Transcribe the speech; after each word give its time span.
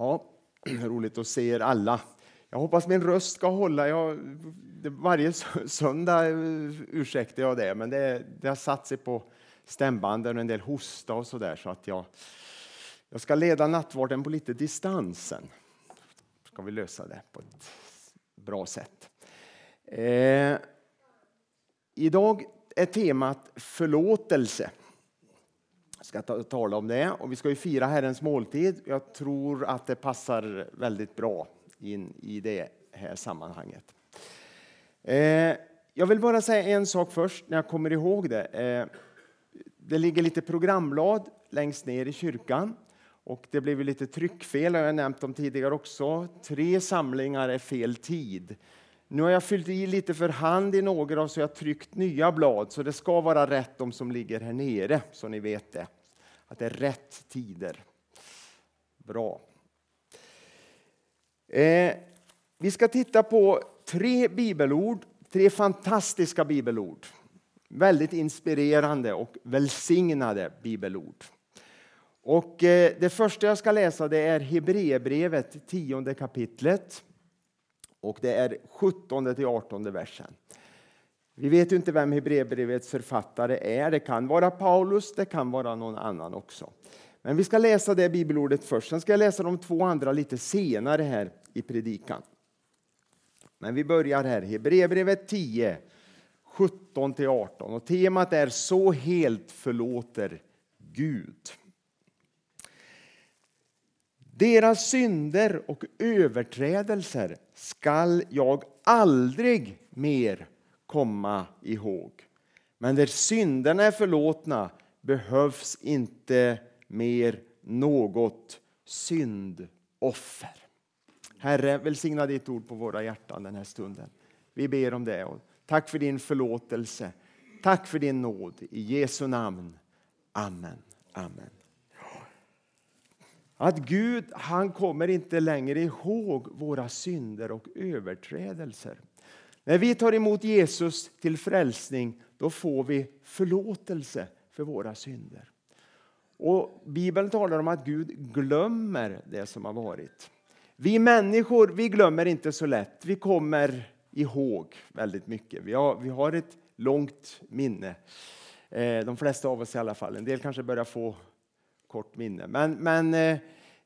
Ja, 0.00 0.24
roligt 0.82 1.18
att 1.18 1.26
se 1.26 1.48
er 1.48 1.60
alla. 1.60 2.00
Jag 2.50 2.58
hoppas 2.58 2.86
min 2.86 3.02
röst 3.02 3.36
ska 3.36 3.48
hålla. 3.48 3.88
Jag, 3.88 4.18
varje 4.84 5.32
söndag 5.66 6.26
eh, 6.26 6.36
ursäktar 6.88 7.42
jag 7.42 7.56
det, 7.56 7.74
men 7.74 7.90
det, 7.90 8.24
det 8.40 8.48
har 8.48 8.54
satt 8.54 8.86
sig 8.86 8.96
på 8.96 9.22
stämbanden 9.64 10.36
och 10.36 10.40
en 10.40 10.46
del 10.46 10.60
hosta 10.60 11.14
och 11.14 11.26
så 11.26 11.38
där 11.38 11.56
så 11.56 11.70
att 11.70 11.86
jag, 11.86 12.04
jag 13.08 13.20
ska 13.20 13.34
leda 13.34 13.66
nattvarden 13.66 14.22
på 14.22 14.30
lite 14.30 14.52
distansen. 14.52 15.48
Ska 16.44 16.62
vi 16.62 16.70
lösa 16.70 17.06
det 17.06 17.22
på 17.32 17.40
ett 17.40 17.70
bra 18.34 18.66
sätt. 18.66 19.10
Eh, 19.84 20.56
idag 21.94 22.44
är 22.76 22.86
temat 22.86 23.50
förlåtelse. 23.56 24.70
Ska 26.02 26.22
ta, 26.22 26.42
tala 26.42 26.76
om 26.76 26.88
det 26.88 27.10
och 27.10 27.32
vi 27.32 27.36
ska 27.36 27.48
ju 27.48 27.54
fira 27.54 27.86
Herrens 27.86 28.22
måltid. 28.22 28.80
Jag 28.84 29.12
tror 29.12 29.64
att 29.64 29.86
det 29.86 29.94
passar 29.94 30.68
väldigt 30.72 31.16
bra 31.16 31.48
in 31.78 32.14
i 32.22 32.40
det 32.40 32.68
här 32.92 33.14
sammanhanget. 33.14 33.84
Eh, 35.02 35.56
jag 35.94 36.06
vill 36.06 36.20
bara 36.20 36.40
säga 36.40 36.62
en 36.62 36.86
sak 36.86 37.12
först 37.12 37.48
när 37.48 37.58
jag 37.58 37.68
kommer 37.68 37.92
ihåg 37.92 38.30
det. 38.30 38.44
Eh, 38.44 38.86
det 39.76 39.98
ligger 39.98 40.22
lite 40.22 40.40
programblad 40.40 41.30
längst 41.50 41.86
ner 41.86 42.06
i 42.06 42.12
kyrkan 42.12 42.76
och 43.24 43.46
det 43.50 43.60
blev 43.60 43.80
lite 43.80 44.06
tryckfel, 44.06 44.74
jag 44.74 44.84
har 44.84 44.92
nämnt 44.92 45.24
om 45.24 45.34
tidigare 45.34 45.74
också. 45.74 46.28
Tre 46.42 46.80
samlingar 46.80 47.48
är 47.48 47.58
fel 47.58 47.96
tid. 47.96 48.56
Nu 49.12 49.22
har 49.22 49.30
jag 49.30 49.44
fyllt 49.44 49.68
i 49.68 49.86
lite 49.86 50.14
för 50.14 50.28
hand 50.28 50.74
i 50.74 50.82
några 50.82 51.22
och 51.22 51.30
så 51.30 51.40
har 51.40 51.42
jag 51.42 51.54
tryckt 51.54 51.94
nya 51.94 52.32
blad, 52.32 52.72
så 52.72 52.82
det 52.82 52.92
ska 52.92 53.20
vara 53.20 53.50
rätt 53.50 53.78
de 53.78 53.92
som 53.92 54.12
ligger 54.12 54.40
här 54.40 54.52
nere, 54.52 55.02
så 55.12 55.28
ni 55.28 55.40
vet 55.40 55.72
det. 55.72 55.86
Att 56.46 56.58
det 56.58 56.66
är 56.66 56.70
rätt 56.70 57.24
tider. 57.28 57.84
Bra. 58.98 59.40
Eh, 61.48 61.94
vi 62.58 62.70
ska 62.70 62.88
titta 62.88 63.22
på 63.22 63.62
tre 63.84 64.28
bibelord, 64.28 65.04
tre 65.30 65.50
fantastiska 65.50 66.44
bibelord. 66.44 67.06
Väldigt 67.68 68.12
inspirerande 68.12 69.12
och 69.12 69.36
välsignade 69.42 70.52
bibelord. 70.62 71.24
Och 72.22 72.64
eh, 72.64 72.92
det 73.00 73.10
första 73.10 73.46
jag 73.46 73.58
ska 73.58 73.72
läsa 73.72 74.08
det 74.08 74.18
är 74.18 74.40
Hebreerbrevet, 74.40 75.66
tionde 75.66 76.14
kapitlet. 76.14 77.04
Och 78.00 78.18
det 78.20 78.34
är 78.34 78.58
17 78.70 79.34
till 79.34 79.46
18 79.46 79.92
versen. 79.92 80.34
Vi 81.34 81.48
vet 81.48 81.72
ju 81.72 81.76
inte 81.76 81.92
vem 81.92 82.12
Hebreerbrevets 82.12 82.88
författare 82.88 83.78
är. 83.78 83.90
Det 83.90 84.00
kan 84.00 84.26
vara 84.26 84.50
Paulus, 84.50 85.14
det 85.14 85.24
kan 85.24 85.50
vara 85.50 85.74
någon 85.74 85.96
annan 85.96 86.34
också. 86.34 86.70
Men 87.22 87.36
vi 87.36 87.44
ska 87.44 87.58
läsa 87.58 87.94
det 87.94 88.08
bibelordet 88.08 88.64
först. 88.64 88.90
Sen 88.90 89.00
ska 89.00 89.12
jag 89.12 89.18
läsa 89.18 89.42
de 89.42 89.58
två 89.58 89.82
andra 89.82 90.12
lite 90.12 90.38
senare 90.38 91.02
här 91.02 91.32
i 91.52 91.62
predikan. 91.62 92.22
Men 93.58 93.74
vi 93.74 93.84
börjar 93.84 94.24
här, 94.24 94.42
Hebreerbrevet 94.42 95.28
10, 95.28 95.78
17 96.44 97.14
till 97.14 97.28
18. 97.28 97.72
Och 97.72 97.86
temat 97.86 98.32
är 98.32 98.48
Så 98.48 98.92
helt 98.92 99.52
förlåter 99.52 100.42
Gud. 100.78 101.36
Deras 104.40 104.90
synder 104.90 105.62
och 105.66 105.84
överträdelser 105.98 107.36
skall 107.54 108.22
jag 108.28 108.64
aldrig 108.84 109.78
mer 109.90 110.48
komma 110.86 111.46
ihåg. 111.62 112.12
Men 112.78 112.94
där 112.94 113.06
synderna 113.06 113.82
är 113.82 113.90
förlåtna 113.90 114.70
behövs 115.00 115.78
inte 115.80 116.58
mer 116.86 117.40
något 117.60 118.60
syndoffer. 118.84 120.56
Herre, 121.38 121.78
välsigna 121.78 122.26
ditt 122.26 122.48
ord 122.48 122.68
på 122.68 122.74
våra 122.74 123.02
hjärtan 123.02 123.42
den 123.42 123.54
här 123.54 123.64
stunden. 123.64 124.10
Vi 124.54 124.68
ber 124.68 124.94
om 124.94 125.04
det. 125.04 125.28
Tack 125.66 125.88
för 125.88 125.98
din 125.98 126.18
förlåtelse. 126.18 127.12
Tack 127.62 127.86
för 127.86 127.98
din 127.98 128.22
nåd. 128.22 128.54
I 128.70 128.80
Jesu 128.80 129.26
namn. 129.26 129.78
Amen. 130.32 130.78
Amen. 131.12 131.50
Att 133.62 133.78
Gud, 133.78 134.24
han 134.32 134.72
kommer 134.72 135.08
inte 135.08 135.40
längre 135.40 135.80
ihåg 135.80 136.48
våra 136.50 136.88
synder 136.88 137.50
och 137.50 137.66
överträdelser. 137.74 138.98
När 139.64 139.78
vi 139.78 139.94
tar 139.94 140.12
emot 140.12 140.44
Jesus 140.44 141.10
till 141.20 141.38
frälsning, 141.38 142.22
då 142.38 142.50
får 142.50 142.84
vi 142.84 143.06
förlåtelse 143.24 144.26
för 144.52 144.62
våra 144.62 144.94
synder. 144.94 145.50
Och 146.36 146.82
Bibeln 146.86 147.30
talar 147.30 147.58
om 147.58 147.68
att 147.68 147.84
Gud 147.84 148.32
glömmer 148.32 149.20
det 149.30 149.46
som 149.46 149.64
har 149.64 149.72
varit. 149.72 150.30
Vi 150.76 150.98
människor 150.98 151.68
vi 151.68 151.88
glömmer 151.88 152.26
inte 152.26 152.52
så 152.52 152.66
lätt. 152.66 153.04
Vi 153.04 153.16
kommer 153.16 153.92
ihåg 154.10 154.76
väldigt 154.88 155.26
mycket. 155.26 155.64
Vi 155.64 155.72
har, 155.72 155.96
vi 156.00 156.08
har 156.08 156.32
ett 156.32 156.58
långt 156.76 157.40
minne. 157.48 157.94
Eh, 158.70 159.04
de 159.04 159.16
flesta 159.16 159.48
av 159.48 159.60
oss 159.60 159.74
i 159.74 159.78
alla 159.78 159.94
fall. 159.94 160.16
En 160.16 160.24
del 160.24 160.40
kanske 160.40 160.62
börjar 160.62 160.84
få 160.84 161.14
kort 161.90 162.16
minne. 162.16 162.46
Men, 162.46 162.72
men 162.74 163.14
eh, 163.14 163.38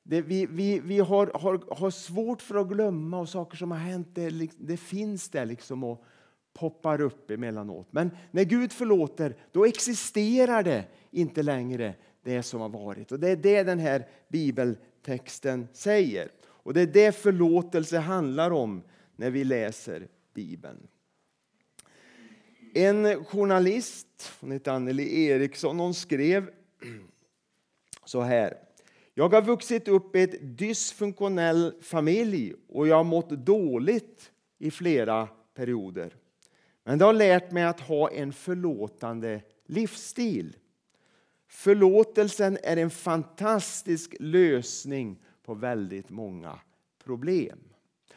det, 0.02 0.22
vi, 0.22 0.46
vi, 0.46 0.80
vi 0.80 0.98
har, 0.98 1.30
har, 1.34 1.74
har 1.74 1.90
svårt 1.90 2.42
för 2.42 2.54
att 2.54 2.68
glömma 2.68 3.20
och 3.20 3.28
saker 3.28 3.56
som 3.56 3.70
har 3.70 3.78
hänt. 3.78 4.08
Det, 4.12 4.48
det 4.58 4.76
finns 4.76 5.28
där 5.28 5.46
liksom 5.46 5.84
och 5.84 6.04
poppar 6.52 7.00
upp 7.00 7.30
emellanåt. 7.30 7.88
Men 7.90 8.10
när 8.30 8.44
Gud 8.44 8.72
förlåter, 8.72 9.36
då 9.52 9.66
existerar 9.66 10.62
det 10.62 10.84
inte 11.10 11.42
längre 11.42 11.94
det 12.22 12.42
som 12.42 12.60
har 12.60 12.68
varit. 12.68 13.12
Och 13.12 13.20
Det 13.20 13.28
är 13.28 13.36
det 13.36 13.62
den 13.62 13.78
här 13.78 14.08
bibeltexten 14.28 15.68
säger. 15.72 16.28
Och 16.44 16.74
Det 16.74 16.80
är 16.80 16.86
det 16.86 17.12
förlåtelse 17.12 17.98
handlar 17.98 18.50
om 18.50 18.82
när 19.16 19.30
vi 19.30 19.44
läser 19.44 20.08
Bibeln. 20.34 20.86
En 22.74 23.24
journalist, 23.24 24.32
hon 24.40 24.50
heter 24.50 24.72
Anneli 24.72 25.24
Eriksson, 25.24 25.78
hon 25.78 25.94
skrev 25.94 26.50
så 28.04 28.20
här. 28.20 28.56
Jag 29.14 29.28
har 29.28 29.42
vuxit 29.42 29.88
upp 29.88 30.16
i 30.16 30.22
ett 30.22 30.58
dysfunktionell 30.58 31.74
familj 31.82 32.54
och 32.68 32.88
jag 32.88 32.96
har 32.96 33.04
mått 33.04 33.30
dåligt 33.30 34.30
i 34.58 34.70
flera 34.70 35.28
perioder. 35.54 36.16
Men 36.84 36.98
det 36.98 37.04
har 37.04 37.12
lärt 37.12 37.50
mig 37.50 37.64
att 37.64 37.80
ha 37.80 38.10
en 38.10 38.32
förlåtande 38.32 39.42
livsstil. 39.66 40.56
Förlåtelsen 41.48 42.58
är 42.62 42.76
en 42.76 42.90
fantastisk 42.90 44.16
lösning 44.20 45.22
på 45.42 45.54
väldigt 45.54 46.10
många 46.10 46.58
problem. 47.04 47.58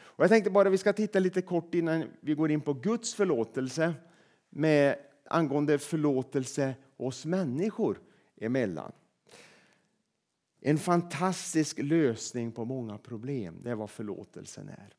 Och 0.00 0.24
jag 0.24 0.30
tänkte 0.30 0.50
bara 0.50 0.70
vi 0.70 0.78
ska 0.78 0.92
titta 0.92 1.18
lite 1.18 1.42
kort 1.42 1.74
innan 1.74 2.04
vi 2.20 2.34
går 2.34 2.50
in 2.50 2.60
på 2.60 2.72
Guds 2.72 3.14
förlåtelse 3.14 3.94
med 4.50 4.96
angående 5.24 5.78
förlåtelse 5.78 6.74
oss 6.96 7.26
människor 7.26 8.00
emellan. 8.36 8.92
En 10.60 10.78
fantastisk 10.78 11.78
lösning 11.78 12.52
på 12.52 12.64
många 12.64 12.98
problem, 12.98 13.60
det 13.62 13.70
är 13.70 13.74
vad 13.74 13.90
förlåtelsen 13.90 14.68
är. 14.68 14.94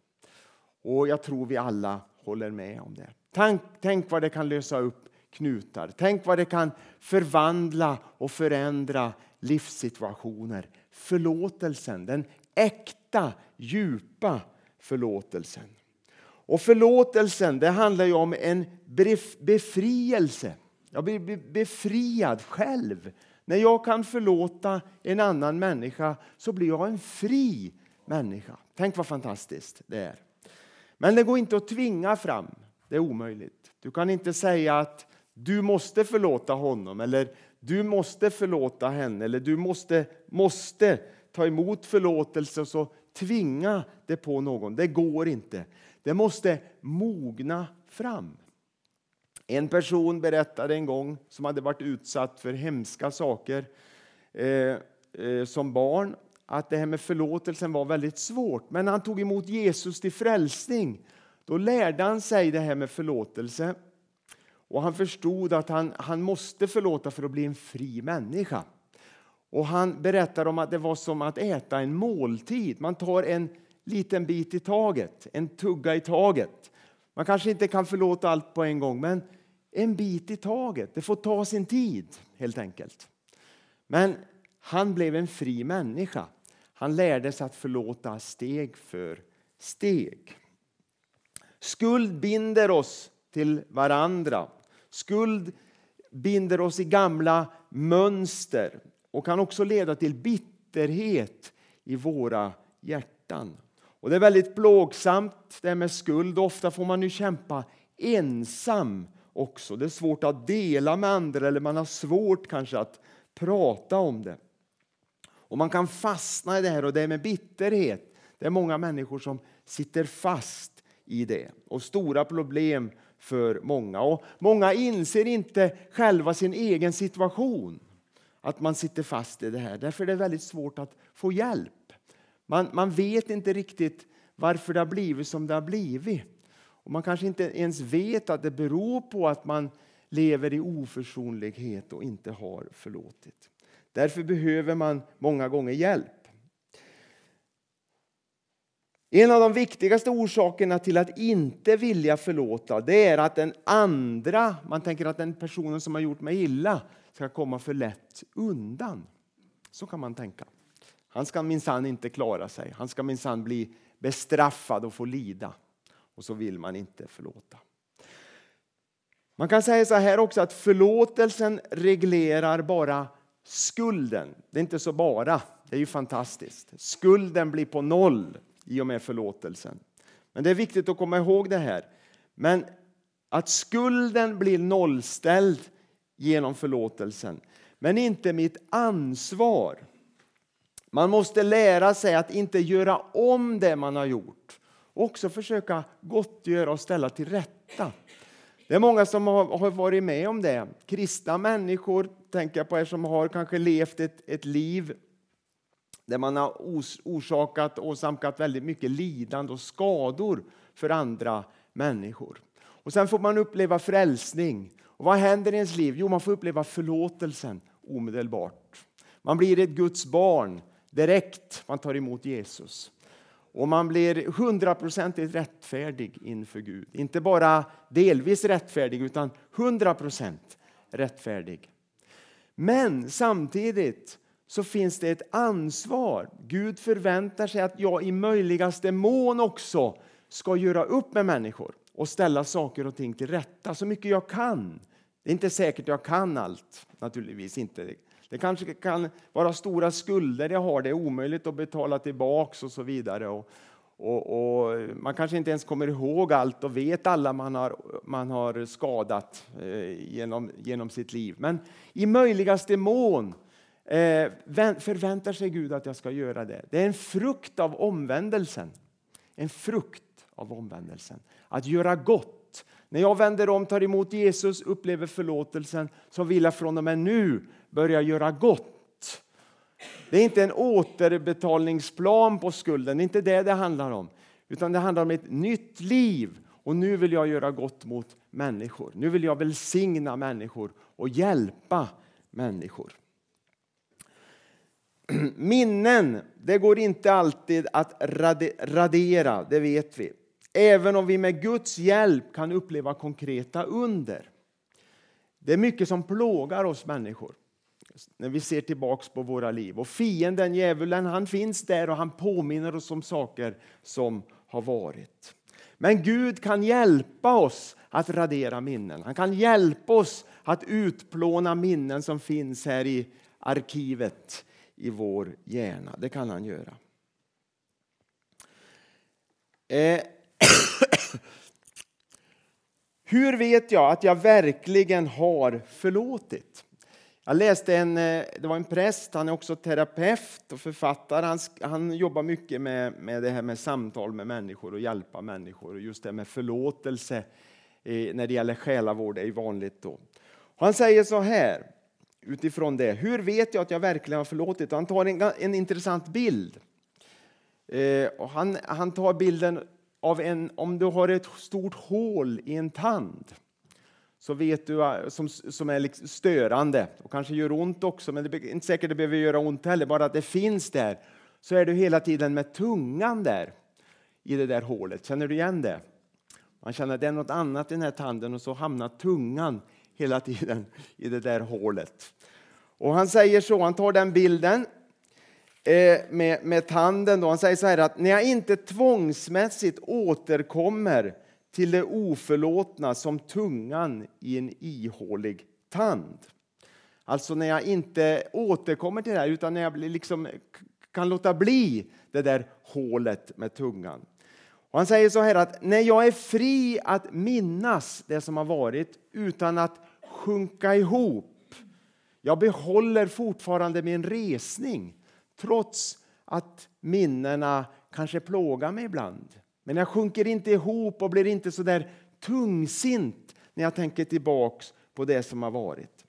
Och 0.81 1.07
jag 1.07 1.23
tror 1.23 1.45
vi 1.45 1.57
alla 1.57 2.01
håller 2.17 2.51
med 2.51 2.81
om 2.81 2.93
det. 2.93 3.09
Tänk, 3.31 3.61
tänk 3.81 4.11
vad 4.11 4.21
det 4.21 4.29
kan 4.29 4.49
lösa 4.49 4.79
upp 4.79 5.09
knutar. 5.31 5.91
Tänk 5.97 6.25
vad 6.25 6.37
det 6.37 6.45
kan 6.45 6.71
förvandla 6.99 7.97
och 8.03 8.31
förändra 8.31 9.13
livssituationer. 9.39 10.69
Förlåtelsen, 10.91 12.05
den 12.05 12.25
äkta, 12.55 13.33
djupa 13.57 14.41
förlåtelsen. 14.79 15.63
Och 16.21 16.61
förlåtelsen, 16.61 17.59
det 17.59 17.69
handlar 17.69 18.05
ju 18.05 18.13
om 18.13 18.35
en 18.39 18.65
befrielse. 19.39 20.53
Jag 20.89 21.03
blir 21.03 21.51
befriad 21.51 22.41
själv 22.41 23.11
när 23.49 23.57
jag 23.57 23.85
kan 23.85 24.03
förlåta 24.03 24.81
en 25.03 25.19
annan 25.19 25.59
människa 25.59 26.15
så 26.37 26.51
blir 26.51 26.67
jag 26.67 26.87
en 26.87 26.97
fri 26.97 27.73
människa. 28.05 28.57
Tänk 28.75 28.97
vad 28.97 29.07
fantastiskt 29.07 29.81
det 29.87 29.97
är. 29.97 30.15
Men 30.97 31.15
det 31.15 31.23
går 31.23 31.37
inte 31.37 31.57
att 31.57 31.67
tvinga 31.67 32.15
fram. 32.15 32.47
Det 32.87 32.95
är 32.95 32.99
omöjligt. 32.99 33.71
Du 33.81 33.91
kan 33.91 34.09
inte 34.09 34.33
säga 34.33 34.79
att 34.79 35.05
du 35.33 35.61
måste 35.61 36.03
förlåta 36.03 36.53
honom 36.53 36.99
eller 36.99 37.35
du 37.59 37.83
måste 37.83 38.29
förlåta 38.29 38.89
henne 38.89 39.25
eller 39.25 39.39
du 39.39 39.57
måste, 39.57 40.05
måste 40.25 40.99
ta 41.31 41.47
emot 41.47 41.85
förlåtelse 41.85 42.61
och 42.61 42.67
så 42.67 42.87
tvinga 43.13 43.83
det 44.05 44.17
på 44.17 44.41
någon. 44.41 44.75
Det 44.75 44.87
går 44.87 45.27
inte. 45.27 45.65
Det 46.03 46.13
måste 46.13 46.57
mogna 46.81 47.67
fram. 47.87 48.37
En 49.51 49.67
person 49.67 50.21
berättade 50.21 50.75
en 50.75 50.85
gång 50.85 51.17
som 51.29 51.45
hade 51.45 51.61
varit 51.61 51.81
utsatt 51.81 52.39
för 52.39 52.53
hemska 52.53 53.11
saker 53.11 53.65
eh, 54.33 54.47
eh, 54.47 55.45
som 55.45 55.73
barn 55.73 56.15
att 56.45 56.69
det 56.69 56.77
här 56.77 56.85
med 56.85 57.01
förlåtelsen 57.01 57.71
var 57.71 57.85
väldigt 57.85 58.17
svårt. 58.17 58.69
Men 58.69 58.85
när 58.85 58.91
han 58.91 59.03
tog 59.03 59.21
emot 59.21 59.47
Jesus 59.47 59.99
till 59.99 60.11
frälsning 60.11 61.05
då 61.45 61.57
lärde 61.57 62.03
han 62.03 62.21
sig 62.21 62.51
det 62.51 62.59
här 62.59 62.75
med 62.75 62.89
förlåtelse. 62.89 63.75
Och 64.67 64.81
han 64.81 64.93
förstod 64.93 65.53
att 65.53 65.69
han, 65.69 65.93
han 65.97 66.21
måste 66.21 66.67
förlåta 66.67 67.11
för 67.11 67.23
att 67.23 67.31
bli 67.31 67.45
en 67.45 67.55
fri 67.55 68.01
människa. 68.01 68.63
Och 69.49 69.65
Han 69.65 70.01
berättar 70.01 70.45
om 70.45 70.59
att 70.59 70.71
det 70.71 70.77
var 70.77 70.95
som 70.95 71.21
att 71.21 71.37
äta 71.37 71.79
en 71.79 71.93
måltid. 71.93 72.81
Man 72.81 72.95
tar 72.95 73.23
en 73.23 73.49
liten 73.83 74.25
bit 74.25 74.53
i 74.53 74.59
taget, 74.59 75.27
en 75.33 75.47
tugga 75.47 75.95
i 75.95 75.99
taget. 75.99 76.71
Man 77.13 77.25
kanske 77.25 77.51
inte 77.51 77.67
kan 77.67 77.85
förlåta 77.85 78.29
allt 78.29 78.53
på 78.53 78.63
en 78.63 78.79
gång, 78.79 79.01
men 79.01 79.21
en 79.71 79.95
bit 79.95 80.31
i 80.31 80.37
taget. 80.37 80.95
Det 80.95 81.01
får 81.01 81.15
ta 81.15 81.45
sin 81.45 81.65
tid, 81.65 82.07
helt 82.37 82.57
enkelt. 82.57 83.07
Men 83.87 84.15
han 84.59 84.93
blev 84.93 85.15
en 85.15 85.27
fri 85.27 85.63
människa. 85.63 86.25
Han 86.73 86.95
lärde 86.95 87.31
sig 87.31 87.45
att 87.45 87.55
förlåta 87.55 88.19
steg 88.19 88.77
för 88.77 89.19
steg. 89.59 90.37
Skuld 91.59 92.19
binder 92.19 92.71
oss 92.71 93.11
till 93.31 93.61
varandra. 93.69 94.47
Skuld 94.89 95.51
binder 96.11 96.61
oss 96.61 96.79
i 96.79 96.85
gamla 96.85 97.47
mönster 97.69 98.79
och 99.11 99.25
kan 99.25 99.39
också 99.39 99.63
leda 99.63 99.95
till 99.95 100.15
bitterhet 100.15 101.53
i 101.83 101.95
våra 101.95 102.53
hjärtan. 102.81 103.57
Och 103.81 104.09
Det 104.09 104.15
är 104.15 104.19
väldigt 104.19 104.55
plågsamt 104.55 105.59
det 105.61 105.75
med 105.75 105.91
skuld. 105.91 106.39
Ofta 106.39 106.71
får 106.71 106.85
man 106.85 107.01
ju 107.01 107.09
kämpa 107.09 107.63
ensam 107.97 109.07
också. 109.39 109.75
Det 109.75 109.85
är 109.85 109.89
svårt 109.89 110.23
att 110.23 110.47
dela 110.47 110.95
med 110.95 111.09
andra 111.09 111.47
eller 111.47 111.59
man 111.59 111.77
har 111.77 111.85
svårt 111.85 112.47
kanske 112.47 112.79
att 112.79 112.99
prata 113.35 113.97
om 113.97 114.23
det. 114.23 114.37
Och 115.27 115.57
Man 115.57 115.69
kan 115.69 115.87
fastna 115.87 116.59
i 116.59 116.61
det 116.61 116.69
här 116.69 116.85
och 116.85 116.93
det 116.93 117.01
är 117.01 117.07
med 117.07 117.21
bitterhet. 117.21 118.15
Det 118.39 118.45
är 118.45 118.49
många 118.49 118.77
människor 118.77 119.19
som 119.19 119.39
sitter 119.65 120.03
fast 120.03 120.83
i 121.05 121.25
det 121.25 121.51
och 121.67 121.81
stora 121.81 122.25
problem 122.25 122.91
för 123.19 123.59
många. 123.63 124.01
Och 124.01 124.23
många 124.39 124.73
inser 124.73 125.25
inte 125.25 125.77
själva 125.91 126.33
sin 126.33 126.53
egen 126.53 126.93
situation, 126.93 127.79
att 128.41 128.59
man 128.59 128.75
sitter 128.75 129.03
fast 129.03 129.43
i 129.43 129.49
det 129.49 129.59
här. 129.59 129.77
Därför 129.77 130.03
är 130.03 130.07
det 130.07 130.15
väldigt 130.15 130.43
svårt 130.43 130.79
att 130.79 130.95
få 131.13 131.31
hjälp. 131.31 131.93
Man, 132.45 132.69
man 132.73 132.91
vet 132.91 133.29
inte 133.29 133.53
riktigt 133.53 134.05
varför 134.35 134.73
det 134.73 134.79
har 134.79 134.85
blivit 134.85 135.27
som 135.27 135.47
det 135.47 135.53
har 135.53 135.61
blivit. 135.61 136.38
Och 136.83 136.91
man 136.91 137.03
kanske 137.03 137.27
inte 137.27 137.59
ens 137.59 137.79
vet 137.79 138.29
att 138.29 138.43
det 138.43 138.51
beror 138.51 139.01
på 139.01 139.27
att 139.27 139.45
man 139.45 139.69
lever 140.09 140.53
i 140.53 140.59
oförsonlighet 140.59 141.93
och 141.93 142.03
inte 142.03 142.31
har 142.31 142.67
förlåtit. 142.71 143.49
Därför 143.93 144.23
behöver 144.23 144.75
man 144.75 145.01
många 145.17 145.49
gånger 145.49 145.73
hjälp. 145.73 146.05
En 149.11 149.31
av 149.31 149.39
de 149.39 149.53
viktigaste 149.53 150.09
orsakerna 150.09 150.79
till 150.79 150.97
att 150.97 151.17
inte 151.17 151.77
vilja 151.77 152.17
förlåta 152.17 152.81
det 152.81 153.05
är 153.05 153.17
att 153.17 153.35
den 153.35 153.53
andra, 153.63 154.55
man 154.67 154.81
tänker 154.81 155.05
att 155.05 155.17
den 155.17 155.33
personen 155.33 155.81
som 155.81 155.95
har 155.95 156.01
gjort 156.01 156.21
mig 156.21 156.43
illa 156.43 156.81
ska 157.13 157.29
komma 157.29 157.59
för 157.59 157.73
lätt 157.73 158.23
undan. 158.35 159.07
Så 159.71 159.85
kan 159.85 159.99
man 159.99 160.15
tänka. 160.15 160.45
Han 161.07 161.25
ska 161.25 161.43
minsann 161.43 161.85
inte 161.85 162.09
klara 162.09 162.49
sig. 162.49 162.73
Han 162.77 162.87
ska 162.87 163.03
minsann 163.03 163.43
bli 163.43 163.73
bestraffad 163.99 164.85
och 164.85 164.93
få 164.93 165.05
lida. 165.05 165.53
Och 166.19 166.25
så 166.25 166.33
vill 166.33 166.59
man 166.59 166.75
inte 166.75 167.07
förlåta. 167.07 167.57
Man 169.35 169.49
kan 169.49 169.63
säga 169.63 169.85
så 169.85 169.95
här 169.95 170.19
också 170.19 170.41
att 170.41 170.53
förlåtelsen 170.53 171.61
reglerar 171.71 172.61
bara 172.61 173.07
skulden. 173.43 174.35
Det 174.49 174.59
är 174.59 174.61
inte 174.61 174.79
så 174.79 174.93
bara, 174.93 175.41
det 175.69 175.75
är 175.75 175.79
ju 175.79 175.85
fantastiskt. 175.85 176.73
Skulden 176.77 177.51
blir 177.51 177.65
på 177.65 177.81
noll 177.81 178.37
i 178.65 178.81
och 178.81 178.87
med 178.87 179.01
förlåtelsen. 179.01 179.79
Men 180.33 180.43
det 180.43 180.49
är 180.49 180.55
viktigt 180.55 180.89
att 180.89 180.97
komma 180.97 181.17
ihåg 181.17 181.49
det 181.49 181.57
här. 181.57 181.85
Men 182.35 182.65
att 183.29 183.49
skulden 183.49 184.39
blir 184.39 184.57
nollställd 184.57 185.59
genom 186.17 186.55
förlåtelsen, 186.55 187.41
men 187.79 187.97
inte 187.97 188.33
mitt 188.33 188.57
ansvar. 188.69 189.77
Man 190.91 191.09
måste 191.09 191.43
lära 191.43 191.93
sig 191.93 192.15
att 192.15 192.31
inte 192.31 192.59
göra 192.59 192.97
om 192.97 193.59
det 193.59 193.75
man 193.75 193.95
har 193.95 194.05
gjort. 194.05 194.59
Också 194.99 195.29
försöka 195.29 195.83
gottgöra 196.01 196.71
och 196.71 196.79
ställa 196.79 197.09
till 197.09 197.25
rätta. 197.25 197.91
Det 198.67 198.75
är 198.75 198.79
många 198.79 199.05
som 199.05 199.27
har, 199.27 199.71
varit 199.71 200.03
med 200.03 200.29
om 200.29 200.41
det. 200.41 200.67
Kristna 200.85 201.37
människor, 201.37 202.09
tänker 202.31 202.59
jag 202.59 202.69
på 202.69 202.79
er 202.79 202.85
som 202.85 203.05
har 203.05 203.27
kanske 203.27 203.57
levt 203.57 203.99
ett, 203.99 204.29
ett 204.29 204.45
liv 204.45 204.93
där 206.05 206.17
man 206.17 206.35
har 206.35 206.55
orsakat 207.03 207.79
och 207.79 207.87
åsamkat 207.87 208.39
väldigt 208.39 208.63
mycket 208.63 208.91
lidande 208.91 209.53
och 209.53 209.59
skador 209.59 210.43
för 210.73 210.89
andra 210.89 211.43
människor. 211.73 212.41
Och 212.59 212.93
Sen 212.93 213.07
får 213.07 213.19
man 213.19 213.37
uppleva 213.37 213.79
frälsning. 213.79 214.73
Och 214.83 215.05
Vad 215.05 215.17
händer 215.17 215.51
i 215.51 215.55
ens 215.55 215.77
liv? 215.77 215.95
Jo, 215.97 216.07
man 216.07 216.21
får 216.21 216.31
uppleva 216.31 216.63
förlåtelsen 216.63 217.61
omedelbart. 217.87 218.85
Man 219.21 219.37
blir 219.37 219.59
ett 219.59 219.69
Guds 219.69 220.05
barn 220.05 220.61
direkt 220.89 221.63
man 221.67 221.79
tar 221.79 221.95
emot 221.95 222.25
Jesus. 222.25 222.91
Och 223.51 223.67
man 223.67 223.87
blir 223.87 224.31
hundraprocentigt 224.31 225.35
rättfärdig 225.35 226.17
inför 226.21 226.59
Gud. 226.59 226.87
Inte 226.93 227.21
bara 227.21 227.65
delvis 227.89 228.45
rättfärdig, 228.45 229.01
utan 229.01 229.29
hundra 229.51 229.93
procent 229.93 230.57
rättfärdig. 230.91 231.69
Men 232.55 233.09
samtidigt 233.09 234.17
så 234.47 234.63
finns 234.63 234.99
det 234.99 235.09
ett 235.09 235.35
ansvar. 235.35 236.29
Gud 236.47 236.79
förväntar 236.79 237.47
sig 237.47 237.61
att 237.61 237.79
jag 237.79 238.03
i 238.03 238.11
möjligaste 238.11 238.91
mån 238.91 239.39
också 239.39 239.97
ska 240.29 240.55
göra 240.55 240.83
upp 240.83 241.13
med 241.13 241.25
människor 241.25 241.75
och 241.93 242.09
ställa 242.09 242.43
saker 242.43 242.87
och 242.87 242.95
ting 242.95 243.13
till 243.13 243.27
rätta 243.27 243.75
så 243.75 243.85
mycket 243.85 244.11
jag 244.11 244.29
kan. 244.29 244.79
Det 245.23 245.29
är 245.29 245.31
inte 245.31 245.49
säkert 245.49 245.87
jag 245.87 246.03
kan 246.03 246.37
allt, 246.37 246.87
naturligtvis 246.99 247.57
inte. 247.57 247.93
Det 248.29 248.37
kanske 248.37 248.73
kan 248.73 249.09
vara 249.33 249.53
stora 249.53 249.91
skulder 249.91 250.49
jag 250.49 250.61
har, 250.61 250.81
det 250.81 250.89
är 250.89 250.93
omöjligt 250.93 251.47
att 251.47 251.55
betala 251.55 251.99
tillbaks 251.99 252.63
och 252.63 252.71
så 252.71 252.83
vidare. 252.83 253.27
Och, 253.27 253.49
och, 253.97 254.69
och, 254.69 254.79
man 254.95 255.13
kanske 255.13 255.37
inte 255.37 255.49
ens 255.49 255.63
kommer 255.63 255.87
ihåg 255.87 256.33
allt 256.33 256.63
och 256.63 256.77
vet 256.77 257.07
alla 257.07 257.33
man 257.33 257.55
har, 257.55 257.75
man 258.03 258.31
har 258.31 258.65
skadat 258.65 259.47
eh, 259.61 260.13
genom, 260.13 260.51
genom 260.57 260.89
sitt 260.89 261.13
liv. 261.13 261.35
Men 261.37 261.59
i 261.93 262.05
möjligaste 262.05 262.77
mån 262.77 263.33
eh, 263.85 264.31
förväntar 264.79 265.33
sig 265.33 265.49
Gud 265.49 265.73
att 265.73 265.85
jag 265.85 265.95
ska 265.95 266.11
göra 266.11 266.45
det. 266.45 266.65
Det 266.69 266.81
är 266.81 266.87
en 266.87 266.93
frukt 266.93 267.59
av 267.59 267.75
omvändelsen. 267.75 268.71
En 269.35 269.49
frukt 269.49 270.03
av 270.35 270.53
omvändelsen. 270.53 271.19
Att 271.47 271.65
göra 271.65 271.95
gott. 271.95 272.38
När 272.89 273.01
jag 273.01 273.17
vänder 273.17 273.49
om, 273.49 273.65
tar 273.65 273.83
emot 273.83 274.13
Jesus, 274.13 274.61
upplever 274.61 275.07
förlåtelsen, 275.07 275.89
som 276.09 276.27
vill 276.27 276.43
jag 276.43 276.55
från 276.55 276.77
och 276.77 276.83
med 276.83 276.99
nu 276.99 277.41
börja 277.69 278.01
göra 278.01 278.31
gott. 278.31 279.21
Det 280.09 280.17
är 280.17 280.23
inte 280.23 280.43
en 280.43 280.51
återbetalningsplan 280.51 282.39
på 282.39 282.51
skulden, 282.51 282.97
det 282.97 283.01
är 283.01 283.03
inte 283.03 283.21
det 283.21 283.43
det 283.43 283.51
handlar 283.51 283.91
om. 283.91 284.09
Utan 284.49 284.71
det 284.71 284.79
handlar 284.79 285.01
om 285.01 285.11
ett 285.11 285.31
nytt 285.31 285.79
liv. 285.79 286.37
Och 286.63 286.75
nu 286.75 286.97
vill 286.97 287.11
jag 287.11 287.27
göra 287.27 287.51
gott 287.51 287.85
mot 287.85 288.15
människor. 288.29 288.91
Nu 288.95 289.09
vill 289.09 289.23
jag 289.23 289.35
välsigna 289.35 290.15
människor 290.15 290.71
och 290.95 291.09
hjälpa 291.09 291.87
människor. 292.31 292.93
Minnen, 295.35 296.21
det 296.43 296.57
går 296.57 296.79
inte 296.79 297.13
alltid 297.13 297.67
att 297.73 298.01
radera, 298.59 299.43
det 299.49 299.59
vet 299.59 299.99
vi. 299.99 300.13
Även 300.59 300.95
om 300.95 301.07
vi 301.07 301.17
med 301.17 301.41
Guds 301.41 301.77
hjälp 301.77 302.33
kan 302.33 302.51
uppleva 302.51 302.93
konkreta 302.93 303.63
under. 303.63 304.29
Det 305.39 305.53
är 305.53 305.57
mycket 305.57 305.87
som 305.87 306.03
plågar 306.03 306.65
oss 306.65 306.85
människor 306.85 307.35
när 308.17 308.29
vi 308.29 308.39
ser 308.39 308.61
tillbaks 308.61 309.09
på 309.09 309.23
våra 309.23 309.51
liv. 309.51 309.79
Och 309.79 309.87
fienden, 309.87 310.55
djävulen, 310.55 311.05
han 311.05 311.27
finns 311.27 311.61
där 311.61 311.89
och 311.89 311.95
han 311.95 312.11
påminner 312.11 312.75
oss 312.75 312.91
om 312.91 313.01
saker 313.01 313.57
som 313.83 314.23
har 314.47 314.61
varit. 314.61 315.35
Men 315.77 316.03
Gud 316.03 316.43
kan 316.43 316.63
hjälpa 316.63 317.35
oss 317.35 317.75
att 317.89 318.09
radera 318.09 318.61
minnen. 318.61 319.03
Han 319.03 319.15
kan 319.15 319.33
hjälpa 319.33 319.93
oss 319.93 320.25
att 320.43 320.63
utplåna 320.63 321.55
minnen 321.55 322.01
som 322.01 322.19
finns 322.19 322.65
här 322.65 322.87
i 322.87 323.07
arkivet 323.39 324.45
i 324.75 324.89
vår 324.89 325.35
hjärna. 325.43 325.95
Det 325.97 326.09
kan 326.09 326.29
han 326.29 326.45
göra. 326.45 326.73
Eh. 329.67 330.01
Hur 333.11 333.37
vet 333.37 333.71
jag 333.71 333.91
att 333.91 334.03
jag 334.03 334.15
verkligen 334.15 335.07
har 335.07 335.61
förlåtit? 335.67 336.65
Jag 337.25 337.37
läste 337.37 337.75
en, 337.75 337.97
eh, 337.97 338.23
det 338.39 338.47
var 338.47 338.55
en 338.55 338.63
präst, 338.63 339.13
han 339.13 339.29
är 339.29 339.33
också 339.33 339.55
terapeut 339.55 340.51
och 340.51 340.59
författare. 340.59 341.25
Han, 341.25 341.39
han 341.61 341.91
jobbar 341.91 342.23
mycket 342.23 342.61
med, 342.61 342.93
med 342.93 343.23
det 343.23 343.29
här 343.29 343.41
med 343.41 343.59
samtal 343.59 344.11
med 344.11 344.27
människor 344.27 344.73
och 344.73 344.79
hjälpa 344.79 345.21
människor. 345.21 345.73
Och 345.73 345.79
just 345.79 346.03
det 346.03 346.11
med 346.11 346.27
förlåtelse 346.27 347.23
eh, 347.83 348.15
när 348.15 348.27
det 348.27 348.33
gäller 348.33 348.55
själavård 348.55 349.17
är 349.17 349.31
vanligt. 349.31 349.81
Då. 349.81 349.99
Och 350.31 350.65
han 350.65 350.73
säger 350.73 351.03
så 351.03 351.19
här, 351.19 351.63
utifrån 352.21 352.77
det. 352.77 352.91
Hur 352.91 353.19
vet 353.19 353.53
jag 353.53 353.61
att 353.61 353.71
jag 353.71 353.79
verkligen 353.79 354.17
har 354.17 354.25
förlåtit? 354.25 354.71
Och 354.71 354.77
han 354.77 354.85
tar 354.85 355.05
en, 355.05 355.21
en 355.21 355.55
intressant 355.55 356.07
bild. 356.07 356.59
Eh, 357.67 358.07
och 358.17 358.29
han, 358.29 358.57
han 358.63 358.91
tar 358.91 359.13
bilden 359.13 359.67
av 360.01 360.21
en, 360.21 360.51
om 360.55 360.79
du 360.79 360.85
har 360.85 361.07
ett 361.07 361.25
stort 361.25 361.73
hål 361.73 362.41
i 362.45 362.55
en 362.55 362.69
tand 362.69 363.33
så 364.19 364.33
vet 364.33 364.67
du, 364.67 364.83
eh, 364.83 365.07
som, 365.07 365.29
som 365.29 365.69
är 365.69 365.79
liksom 365.79 366.07
störande 366.07 366.87
och 367.03 367.11
kanske 367.11 367.33
gör 367.33 367.51
ont 367.51 367.83
också, 367.83 368.11
men 368.11 368.23
det 368.23 368.37
är 368.37 368.51
inte 368.51 368.65
säkert 368.65 368.89
det 368.89 368.95
behöver 368.95 369.17
göra 369.17 369.39
ont 369.39 369.65
heller, 369.65 369.85
bara 369.85 370.05
att 370.05 370.13
det 370.13 370.21
finns 370.21 370.71
där, 370.71 370.99
så 371.41 371.55
är 371.55 371.65
du 371.65 371.73
hela 371.73 371.99
tiden 371.99 372.33
med 372.33 372.53
tungan 372.53 373.23
där 373.23 373.53
i 374.23 374.35
det 374.35 374.45
där 374.45 374.61
hålet. 374.61 375.05
Känner 375.05 375.27
du 375.27 375.35
igen 375.35 375.61
det? 375.61 375.79
Man 376.63 376.73
känner 376.73 376.95
att 376.95 377.01
det 377.01 377.07
är 377.07 377.11
något 377.11 377.29
annat 377.29 377.71
i 377.71 377.75
den 377.75 377.81
här 377.81 377.91
tanden 377.91 378.33
och 378.33 378.41
så 378.41 378.53
hamnar 378.53 378.89
tungan 378.89 379.61
hela 379.95 380.19
tiden 380.19 380.65
i 380.97 381.09
det 381.09 381.19
där 381.19 381.39
hålet. 381.39 382.13
Och 382.77 382.93
han 382.93 383.07
säger 383.07 383.41
så, 383.41 383.63
han 383.63 383.73
tar 383.73 383.91
den 383.91 384.13
bilden 384.13 384.65
Eh, 385.63 385.99
med, 386.09 386.45
med 386.45 386.67
tanden. 386.67 387.21
Då. 387.21 387.27
Han 387.27 387.37
säger 387.37 387.55
så 387.55 387.67
här 387.67 387.77
att 387.77 387.99
när 387.99 388.09
jag 388.09 388.23
inte 388.23 388.55
tvångsmässigt 388.55 389.79
återkommer 389.81 391.15
till 391.51 391.71
det 391.71 391.83
oförlåtna 391.83 392.95
som 392.95 393.19
tungan 393.19 394.07
i 394.19 394.37
en 394.37 394.53
ihålig 394.59 395.45
tand. 395.69 396.17
Alltså 397.05 397.35
när 397.35 397.45
jag 397.45 397.63
inte 397.63 398.23
återkommer 398.33 399.01
till 399.01 399.13
det 399.13 399.19
här 399.19 399.27
utan 399.27 399.53
när 399.53 399.61
jag 399.61 399.77
liksom 399.77 400.27
kan 400.91 401.09
låta 401.09 401.33
bli 401.33 401.91
det 402.11 402.21
där 402.21 402.47
hålet 402.63 403.37
med 403.37 403.53
tungan. 403.53 404.05
Och 404.71 404.79
han 404.79 404.85
säger 404.85 405.09
så 405.09 405.21
här 405.21 405.35
att 405.35 405.61
när 405.61 405.79
jag 405.79 406.07
är 406.07 406.11
fri 406.11 406.79
att 406.83 407.13
minnas 407.13 408.03
det 408.07 408.21
som 408.21 408.37
har 408.37 408.45
varit 408.45 408.99
utan 409.13 409.57
att 409.57 409.79
sjunka 410.03 410.75
ihop. 410.75 411.55
Jag 412.21 412.39
behåller 412.39 413.07
fortfarande 413.07 413.81
min 413.81 414.03
resning 414.03 414.98
trots 415.41 415.97
att 416.25 416.69
minnena 416.79 417.65
kanske 417.91 418.19
plågar 418.19 418.71
mig 418.71 418.85
ibland. 418.85 419.35
Men 419.63 419.77
jag 419.77 419.87
sjunker 419.87 420.27
inte 420.27 420.51
ihop 420.51 421.01
och 421.01 421.09
blir 421.09 421.27
inte 421.27 421.51
så 421.51 421.63
där 421.63 421.91
tungsint 422.19 423.35
när 423.53 423.63
jag 423.63 423.75
tänker 423.75 424.05
tillbaks 424.05 424.73
på 424.93 425.05
det 425.05 425.23
som 425.23 425.43
har 425.43 425.51
varit. 425.51 426.05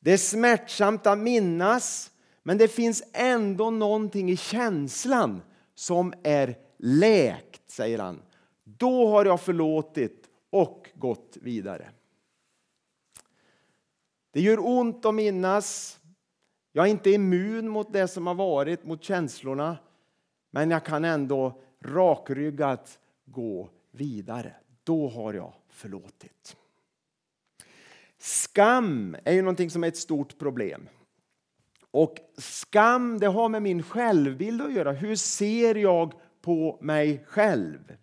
Det 0.00 0.12
är 0.12 0.16
smärtsamt 0.16 1.06
att 1.06 1.18
minnas, 1.18 2.12
men 2.42 2.58
det 2.58 2.68
finns 2.68 3.02
ändå 3.12 3.70
någonting 3.70 4.30
i 4.30 4.36
känslan 4.36 5.42
som 5.74 6.12
är 6.22 6.58
läkt, 6.78 7.70
säger 7.70 7.98
han. 7.98 8.22
Då 8.64 9.08
har 9.08 9.24
jag 9.24 9.40
förlåtit 9.40 10.28
och 10.50 10.90
gått 10.94 11.36
vidare. 11.40 11.90
Det 14.32 14.40
gör 14.40 14.66
ont 14.66 15.04
att 15.04 15.14
minnas. 15.14 15.99
Jag 16.72 16.86
är 16.86 16.90
inte 16.90 17.10
immun 17.10 17.68
mot 17.68 17.92
det 17.92 18.08
som 18.08 18.26
har 18.26 18.34
varit, 18.34 18.84
mot 18.84 19.04
känslorna. 19.04 19.78
Men 20.50 20.70
jag 20.70 20.84
kan 20.84 21.04
ändå 21.04 21.60
rakryggat 21.84 22.98
gå 23.24 23.70
vidare. 23.90 24.54
Då 24.84 25.08
har 25.08 25.34
jag 25.34 25.52
förlåtit. 25.68 26.56
Skam 28.18 29.16
är 29.24 29.32
ju 29.32 29.42
någonting 29.42 29.70
som 29.70 29.84
är 29.84 29.88
ett 29.88 29.96
stort 29.96 30.38
problem. 30.38 30.88
Och 31.90 32.16
skam 32.38 33.18
det 33.18 33.26
har 33.26 33.48
med 33.48 33.62
min 33.62 33.82
självbild 33.82 34.62
att 34.62 34.72
göra. 34.72 34.92
Hur 34.92 35.16
ser 35.16 35.74
jag 35.74 36.14
på 36.40 36.78
mig 36.80 37.24
själv? 37.26 37.96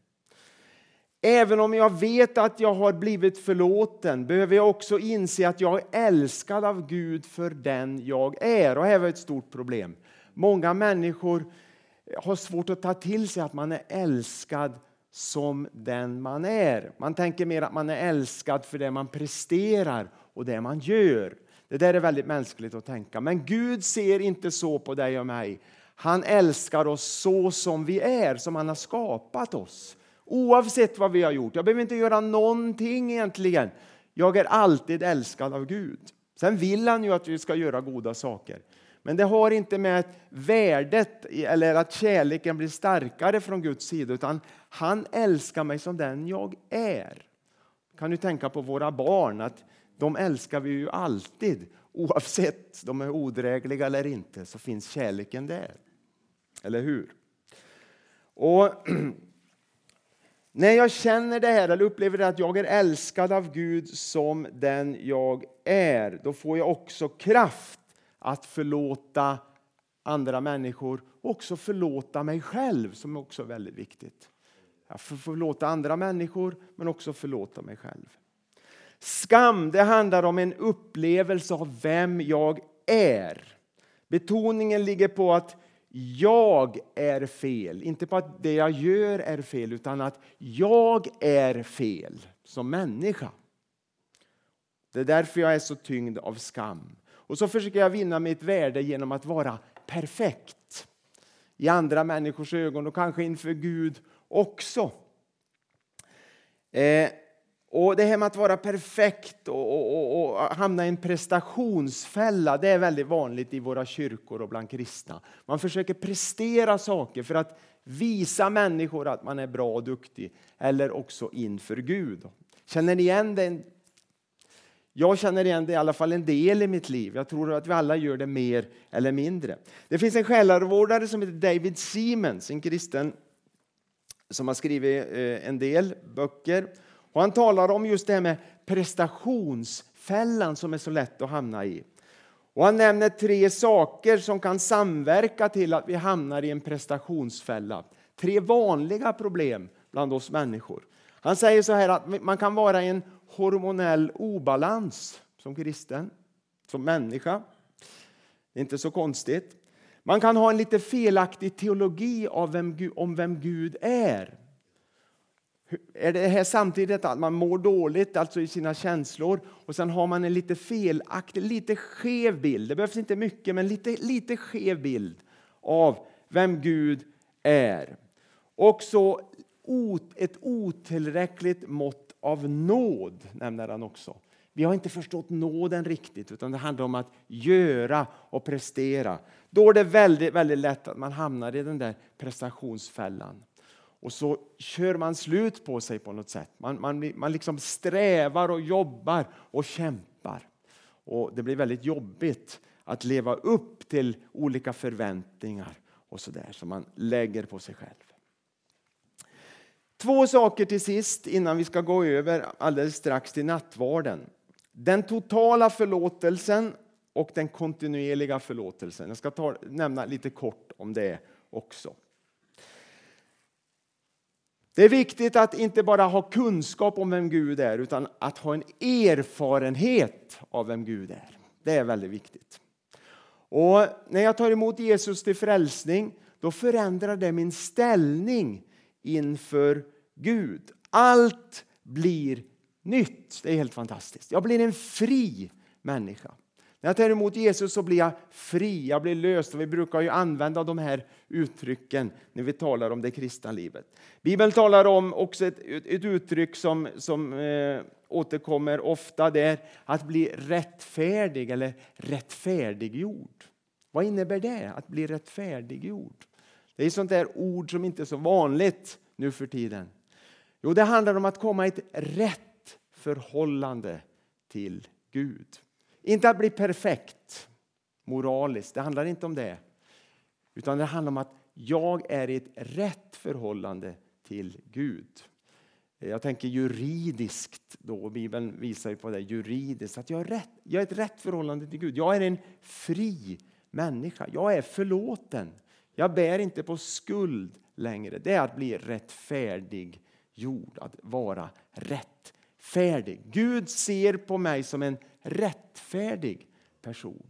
Även 1.30 1.60
om 1.60 1.74
jag 1.74 2.00
vet 2.00 2.38
att 2.38 2.60
jag 2.60 2.74
har 2.74 2.94
blivit 2.94 3.38
förlåten 3.38 4.28
behöver 4.28 4.56
jag 4.56 4.70
också 4.70 5.00
inse 5.00 5.48
att 5.48 5.62
jag 5.62 5.80
är 5.80 6.08
älskad 6.08 6.66
av 6.66 6.88
Gud 6.88 7.26
för 7.26 7.50
den 7.50 8.06
jag 8.06 8.36
är. 8.42 8.78
Och 8.78 8.86
här 8.86 9.00
var 9.00 9.08
ett 9.08 9.18
stort 9.18 9.52
problem. 9.52 9.96
Många 10.34 10.74
människor 10.74 11.46
har 12.24 12.36
svårt 12.36 12.70
att 12.70 12.82
ta 12.82 12.94
till 12.94 13.30
sig 13.30 13.44
att 13.44 13.54
man 13.54 13.72
är 13.72 13.82
älskad 13.88 14.80
som 15.12 15.68
den 15.72 16.22
man 16.22 16.46
är. 16.46 16.92
Man 16.98 17.14
tänker 17.14 17.46
mer 17.46 17.62
att 17.62 17.74
man 17.74 17.90
är 17.90 18.10
älskad 18.10 18.66
för 18.66 18.78
det 18.78 18.92
man 18.92 19.08
presterar 19.08 20.10
och 20.34 20.46
det 20.46 20.62
man 20.62 20.80
gör. 20.80 21.36
Det 21.68 21.78
där 21.78 21.94
är 21.94 22.00
väldigt 22.00 22.26
mänskligt 22.26 22.74
att 22.74 22.86
tänka. 22.86 23.22
Men 23.22 23.46
Gud 23.46 23.84
ser 23.84 24.20
inte 24.20 24.52
så 24.52 24.80
på 24.80 24.96
dig 24.96 25.20
och 25.20 25.26
mig. 25.26 25.60
Han 25.96 26.24
älskar 26.24 26.88
oss 26.88 27.04
så 27.04 27.52
som 27.52 27.86
vi 27.86 28.00
är, 28.00 28.36
som 28.36 28.56
han 28.56 28.68
har 28.68 28.76
skapat 28.76 29.54
oss. 29.54 29.98
Oavsett 30.28 30.98
vad 30.98 31.12
vi 31.12 31.24
har 31.24 31.32
gjort. 31.32 31.56
Jag 31.56 31.66
behöver 31.66 31.82
inte 31.82 31.96
göra 31.96 32.20
någonting 32.20 33.12
egentligen. 33.12 33.70
Jag 34.14 34.38
är 34.38 34.46
alltid 34.46 35.04
älskad 35.04 35.54
av 35.54 35.66
Gud. 35.66 36.00
Sen 36.40 36.58
vill 36.58 36.88
han 36.88 37.04
ju 37.04 37.14
att 37.14 37.28
vi 37.28 37.40
ska 37.40 37.56
göra 37.56 37.82
goda 37.82 38.14
saker. 38.14 38.62
Men 39.04 39.18
det 39.18 39.24
har 39.24 39.52
inte 39.52 39.78
med 39.78 40.04
värdet 40.30 41.26
eller 41.26 41.76
att 41.76 41.94
kärleken 41.94 42.58
blir 42.58 42.68
starkare 42.68 43.42
från 43.42 43.62
Guds 43.62 43.86
sida 43.86 44.14
utan 44.14 44.42
han 44.70 45.06
älskar 45.12 45.64
mig 45.64 45.80
som 45.80 45.98
den 45.98 46.28
jag 46.28 46.56
är. 46.70 47.26
Kan 47.98 48.12
du 48.12 48.18
tänka 48.18 48.50
på 48.50 48.62
våra 48.62 48.92
barn 48.92 49.42
att 49.42 49.64
de 49.98 50.16
älskar 50.16 50.60
vi 50.60 50.70
ju 50.70 50.90
alltid 50.90 51.68
oavsett 51.94 52.86
de 52.86 53.02
är 53.02 53.10
odrägliga 53.10 53.86
eller 53.86 54.08
inte 54.08 54.46
så 54.46 54.60
finns 54.60 54.90
kärleken 54.90 55.48
där. 55.48 55.76
Eller 56.64 56.82
hur? 56.82 57.14
Och 58.34 58.88
När 60.60 60.72
jag 60.72 60.92
känner 60.92 61.40
det 61.40 61.48
här 61.48 61.70
eller 61.70 61.86
upplever 61.86 62.18
det 62.18 62.28
att 62.28 62.40
jag 62.40 62.58
är 62.58 62.64
älskad 62.64 63.32
av 63.32 63.52
Gud 63.52 63.90
som 63.90 64.48
den 64.54 64.98
jag 65.02 65.46
är, 65.66 66.22
då 66.24 66.34
får 66.34 66.58
jag 66.58 66.70
också 66.70 67.10
kraft 67.10 67.80
att 68.20 68.46
förlåta 68.46 69.38
andra 70.04 70.42
människor 70.42 71.02
och 71.22 71.30
också 71.32 71.56
förlåta 71.56 72.24
mig 72.24 72.42
själv, 72.42 72.94
som 72.94 73.18
också 73.18 73.42
är 73.42 73.46
väldigt 73.46 73.76
viktigt. 73.76 74.30
Jag 74.88 75.02
får 75.02 75.16
förlåta 75.16 75.68
andra 75.68 75.96
människor, 75.96 76.56
men 76.76 76.88
också 76.88 77.14
förlåta 77.14 77.62
mig 77.62 77.78
själv. 77.78 78.18
Skam 79.00 79.72
det 79.72 79.82
handlar 79.82 80.24
om 80.24 80.38
en 80.38 80.54
upplevelse 80.54 81.54
av 81.54 81.82
vem 81.82 82.22
jag 82.22 82.60
är. 82.86 83.58
Betoningen 84.08 84.86
ligger 84.86 85.08
på 85.08 85.34
att 85.34 85.56
jag 86.00 86.80
är 86.96 87.26
fel. 87.26 87.84
Inte 87.84 88.08
på 88.08 88.18
att 88.18 88.44
det 88.44 88.54
jag 88.54 88.72
gör 88.72 89.20
är 89.20 89.42
fel, 89.42 89.74
utan 89.74 90.02
att 90.02 90.20
jag 90.38 91.08
är 91.20 91.64
fel 91.64 92.26
som 92.44 92.70
människa. 92.70 93.32
Det 94.94 95.00
är 95.00 95.04
därför 95.04 95.42
jag 95.42 95.56
är 95.56 95.60
så 95.60 95.76
tyngd 95.76 96.18
av 96.18 96.34
skam. 96.34 96.96
Och 97.10 97.38
så 97.38 97.48
försöker 97.48 97.80
jag 97.80 97.90
vinna 97.90 98.20
mitt 98.20 98.44
värde 98.44 98.82
genom 98.82 99.12
att 99.12 99.26
vara 99.26 99.60
perfekt 99.86 100.88
i 101.58 101.68
andra 101.68 102.04
människors 102.04 102.54
ögon 102.54 102.88
och 102.88 102.96
kanske 102.96 103.24
inför 103.24 103.54
Gud 103.54 104.00
också. 104.28 104.92
Eh, 106.72 107.10
och 107.78 107.96
Det 107.96 108.04
här 108.04 108.18
med 108.18 108.28
att 108.28 108.36
vara 108.36 108.58
perfekt 108.58 109.48
och, 109.48 109.74
och, 109.74 110.04
och, 110.04 110.34
och, 110.34 110.40
hamna 110.40 110.86
i 110.86 110.90
en 110.90 110.98
prestationsfälla 110.98 112.58
det 112.58 112.70
är 112.70 112.78
väldigt 112.78 113.08
vanligt 113.08 113.54
i 113.54 113.60
våra 113.60 113.86
kyrkor 113.86 114.42
och 114.42 114.50
bland 114.50 114.70
kristna. 114.70 115.22
Man 115.46 115.60
försöker 115.60 115.94
prestera 115.94 116.78
saker 116.78 117.24
för 117.24 117.36
att 117.36 117.60
visa 117.84 118.50
människor 118.50 119.08
att 119.08 119.24
man 119.24 119.40
är 119.40 119.48
bra 119.48 119.74
och 119.74 119.84
duktig, 119.84 120.34
eller 120.58 120.92
också 120.92 121.30
inför 121.34 121.76
Gud. 121.76 122.28
Känner 122.66 122.96
ni 122.96 123.04
igen 123.04 123.36
det? 123.36 123.60
Jag 124.94 125.18
känner 125.18 125.46
igen 125.46 125.66
det 125.66 125.74
i 125.74 125.76
alla 125.76 125.94
fall 125.94 126.12
en 126.12 126.26
del 126.26 126.62
i 126.62 126.68
mitt 126.68 126.90
liv. 126.90 127.16
Jag 127.16 127.30
tror 127.30 127.54
att 127.54 127.68
vi 127.68 127.74
alla 127.74 127.96
gör 127.96 128.18
det 128.18 128.28
mer 128.28 128.68
eller 128.92 129.12
mindre. 129.12 129.58
Det 129.88 129.98
finns 129.98 130.16
en 130.16 130.24
själavårdare 130.24 131.08
som 131.08 131.22
heter 131.22 131.34
David 131.34 131.78
Siemens, 131.78 132.52
en 132.52 132.62
kristen 132.62 133.14
som 134.30 134.48
har 134.48 134.56
skrivit 134.56 135.06
eh, 135.12 135.48
en 135.50 135.60
del 135.60 135.96
böcker. 136.16 136.68
Och 137.18 137.22
han 137.22 137.32
talar 137.32 137.72
om 137.72 137.86
just 137.86 138.08
det 138.08 138.14
här 138.14 138.22
med 138.22 138.38
prestationsfällan 138.66 140.56
som 140.56 140.74
är 140.74 140.78
så 140.78 140.90
lätt 140.90 141.22
att 141.22 141.30
hamna 141.30 141.66
i. 141.66 141.84
Och 142.54 142.66
han 142.66 142.78
nämner 142.78 143.10
tre 143.10 143.50
saker 143.50 144.18
som 144.18 144.40
kan 144.40 144.60
samverka 144.60 145.50
till 145.50 145.74
att 145.74 145.84
vi 145.88 145.94
hamnar 145.94 146.46
i 146.46 146.52
en 146.52 146.62
prestationsfälla. 146.62 147.84
Tre 148.16 148.40
vanliga 148.40 149.14
problem 149.14 149.70
bland 149.92 150.14
oss 150.14 150.32
människor. 150.32 150.84
Han 151.10 151.36
säger 151.36 151.62
så 151.62 151.74
här 151.74 151.90
att 151.90 152.22
man 152.22 152.38
kan 152.38 152.56
vara 152.56 152.84
i 152.84 152.88
en 152.88 153.02
hormonell 153.28 154.12
obalans 154.16 155.22
som 155.38 155.56
kristen, 155.56 156.10
som 156.72 156.84
människa. 156.84 157.42
Det 158.54 158.60
är 158.60 158.62
inte 158.62 158.78
så 158.78 158.92
konstigt. 158.92 159.56
Man 160.04 160.20
kan 160.20 160.38
ha 160.38 160.50
en 160.50 160.58
lite 160.58 160.80
felaktig 160.80 161.56
teologi 161.56 162.28
av 162.28 162.52
vem, 162.52 162.92
om 162.96 163.16
vem 163.16 163.40
Gud 163.40 163.76
är. 163.82 164.47
Är 165.94 166.14
det 166.14 166.28
här 166.28 166.44
samtidigt 166.44 167.06
att 167.06 167.20
man 167.20 167.34
mår 167.34 167.58
dåligt 167.58 168.18
alltså 168.18 168.42
i 168.42 168.48
sina 168.48 168.74
känslor 168.74 169.40
och 169.48 169.76
sen 169.76 169.90
har 169.90 170.08
man 170.08 170.24
en 170.24 170.34
lite 170.34 170.56
felaktig, 170.56 171.42
lite 171.42 171.76
skev 171.76 172.42
bild, 172.42 172.70
det 172.70 172.76
behövs 172.76 172.98
inte 172.98 173.16
mycket, 173.16 173.56
men 173.56 173.68
lite, 173.68 173.90
lite 173.90 174.38
skev 174.38 174.82
bild 174.82 175.16
av 175.62 175.98
vem 176.30 176.62
Gud 176.62 177.04
är. 177.44 177.98
Också 178.56 179.20
ett 180.16 180.38
otillräckligt 180.42 181.68
mått 181.68 182.16
av 182.20 182.50
nåd, 182.50 183.28
nämner 183.34 183.68
han 183.68 183.84
också. 183.84 184.18
Vi 184.54 184.64
har 184.64 184.74
inte 184.74 184.90
förstått 184.90 185.30
nåden 185.30 185.86
riktigt, 185.86 186.32
utan 186.32 186.52
det 186.52 186.58
handlar 186.58 186.86
om 186.86 186.96
att 186.96 187.12
göra 187.28 188.08
och 188.14 188.44
prestera. 188.44 189.20
Då 189.50 189.70
är 189.70 189.74
det 189.74 189.84
väldigt, 189.84 190.34
väldigt 190.34 190.58
lätt 190.58 190.88
att 190.88 190.98
man 190.98 191.12
hamnar 191.12 191.56
i 191.56 191.64
den 191.64 191.78
där 191.78 191.96
prestationsfällan 192.18 193.44
och 194.00 194.14
så 194.14 194.38
kör 194.58 194.96
man 194.96 195.16
slut 195.16 195.66
på 195.66 195.82
sig 195.82 196.00
på 196.00 196.12
något 196.12 196.30
sätt. 196.30 196.50
Man, 196.58 196.82
man, 196.82 197.12
man 197.16 197.32
liksom 197.32 197.60
strävar 197.60 198.50
och 198.50 198.62
jobbar 198.62 199.26
och 199.34 199.66
kämpar. 199.66 200.50
Och 201.06 201.36
Det 201.36 201.44
blir 201.44 201.56
väldigt 201.56 201.86
jobbigt 201.86 202.60
att 202.84 203.04
leva 203.04 203.34
upp 203.34 203.90
till 203.90 204.16
olika 204.32 204.74
förväntningar 204.74 205.80
och 206.10 206.22
så 206.22 206.32
där 206.32 206.50
som 206.52 206.70
man 206.70 206.86
lägger 206.96 207.44
på 207.44 207.60
sig 207.60 207.76
själv. 207.76 208.14
Två 209.98 210.28
saker 210.28 210.66
till 210.66 210.82
sist 210.82 211.28
innan 211.28 211.58
vi 211.58 211.64
ska 211.64 211.82
gå 211.82 212.04
över 212.04 212.46
alldeles 212.58 212.96
strax 212.96 213.34
till 213.34 213.46
nattvarden. 213.46 214.30
Den 214.72 215.04
totala 215.04 215.70
förlåtelsen 215.70 216.74
och 217.14 217.32
den 217.34 217.48
kontinuerliga 217.48 218.40
förlåtelsen. 218.40 219.08
Jag 219.08 219.18
ska 219.18 219.32
ta, 219.32 219.56
nämna 219.62 220.06
lite 220.06 220.30
kort 220.30 220.72
om 220.78 220.94
det 220.94 221.20
också. 221.50 221.94
Det 224.78 224.84
är 224.84 224.90
viktigt 224.90 225.36
att 225.36 225.54
inte 225.54 225.84
bara 225.84 226.04
ha 226.04 226.22
kunskap 226.22 226.98
om 226.98 227.10
vem 227.10 227.30
Gud 227.30 227.60
är 227.60 227.78
utan 227.78 228.08
att 228.20 228.38
ha 228.38 228.54
en 228.54 228.64
erfarenhet 228.82 230.40
av 230.50 230.68
vem 230.68 230.86
Gud 230.86 231.12
är. 231.12 231.38
Det 231.64 231.72
är 231.72 231.84
väldigt 231.84 232.12
viktigt. 232.12 232.60
Och 233.50 233.86
när 234.10 234.22
jag 234.22 234.38
tar 234.38 234.52
emot 234.52 234.80
Jesus 234.80 235.24
till 235.24 235.36
frälsning 235.36 236.14
då 236.40 236.52
förändrar 236.52 237.18
det 237.18 237.32
min 237.32 237.52
ställning 237.52 238.64
inför 239.04 239.86
Gud. 240.16 240.72
Allt 240.90 241.66
blir 241.84 242.44
nytt. 242.82 243.40
Det 243.44 243.52
är 243.52 243.56
helt 243.56 243.74
fantastiskt. 243.74 244.32
Jag 244.32 244.44
blir 244.44 244.60
en 244.60 244.74
fri 244.74 245.52
människa. 245.82 246.32
När 246.88 246.90
jag 246.90 246.98
tar 246.98 247.10
emot 247.10 247.36
Jesus 247.36 247.74
så 247.74 247.82
blir 247.82 247.98
jag 247.98 248.12
fri, 248.30 248.88
jag 248.88 249.02
blir 249.02 249.16
löst. 249.16 249.54
Och 249.54 249.62
vi 249.62 249.68
brukar 249.68 250.02
ju 250.02 250.10
använda 250.10 250.64
de 250.64 250.78
här 250.78 251.06
uttrycken 251.28 252.12
när 252.34 252.44
vi 252.44 252.54
talar 252.54 252.92
om 252.92 253.02
det 253.02 253.12
kristna 253.12 253.52
livet. 253.52 253.86
Bibeln 254.22 254.52
talar 254.52 254.86
om 254.86 255.14
också 255.14 255.46
ett, 255.46 255.60
ett 255.86 256.06
uttryck 256.06 256.56
som, 256.56 256.88
som 256.98 257.34
eh, 257.34 257.82
återkommer 258.08 258.80
ofta. 258.80 259.30
Det 259.30 259.42
är 259.42 259.58
att 259.86 260.04
bli 260.04 260.32
rättfärdig 260.38 261.50
eller 261.50 261.74
rättfärdiggjord. 261.96 263.44
Vad 263.92 264.06
innebär 264.06 264.40
det, 264.40 264.72
att 264.76 264.88
bli 264.88 265.08
rättfärdiggjord? 265.08 266.26
Det 266.76 266.86
är 266.86 266.90
sånt 266.90 267.10
där 267.10 267.38
ord 267.38 267.72
som 267.72 267.86
inte 267.86 268.04
är 268.04 268.06
så 268.06 268.18
vanligt 268.18 269.00
nu 269.16 269.32
för 269.32 269.48
tiden. 269.48 269.90
Jo, 270.64 270.74
det 270.74 270.84
handlar 270.84 271.16
om 271.16 271.26
att 271.26 271.40
komma 271.40 271.66
i 271.66 271.70
ett 271.70 271.90
rätt 271.94 272.80
förhållande 272.92 274.02
till 274.48 274.88
Gud. 275.12 275.48
Inte 276.08 276.30
att 276.30 276.38
bli 276.38 276.50
perfekt 276.50 277.50
moraliskt, 278.06 278.74
det 278.74 278.82
handlar 278.82 279.06
inte 279.06 279.26
om 279.26 279.36
det. 279.36 279.58
Utan 280.56 280.78
det 280.78 280.86
handlar 280.86 281.12
om 281.12 281.18
att 281.18 281.34
jag 281.54 282.12
är 282.12 282.30
i 282.30 282.36
ett 282.36 282.52
rätt 282.56 283.16
förhållande 283.16 283.96
till 284.28 284.62
Gud. 284.72 285.24
Jag 286.00 286.22
tänker 286.22 286.48
juridiskt 286.48 287.76
då, 287.80 288.10
Bibeln 288.10 288.60
visar 288.60 288.90
ju 288.90 288.96
på 288.96 289.10
det 289.10 289.20
juridiskt, 289.20 289.98
att 289.98 290.10
jag 290.10 290.20
är, 290.20 290.24
rätt, 290.24 290.50
jag 290.64 290.82
är 290.82 290.86
ett 290.86 290.98
rätt 290.98 291.22
förhållande 291.22 291.68
till 291.68 291.80
Gud. 291.80 291.98
Jag 291.98 292.16
är 292.16 292.22
en 292.22 292.38
fri 292.62 293.38
människa, 293.72 294.28
jag 294.34 294.54
är 294.54 294.62
förlåten. 294.62 295.52
Jag 295.96 296.14
bär 296.14 296.40
inte 296.40 296.64
på 296.64 296.78
skuld 296.78 297.60
längre. 297.76 298.18
Det 298.18 298.34
är 298.34 298.42
att 298.42 298.56
bli 298.56 298.78
rättfärdig 298.78 300.02
jord, 300.34 300.78
att 300.82 300.96
vara 301.04 301.50
rättfärdig. 301.72 303.22
Gud 303.26 303.70
ser 303.70 304.18
på 304.18 304.38
mig 304.38 304.64
som 304.64 304.84
en 304.84 304.98
rättfärdig 305.28 306.48
person. 306.82 307.28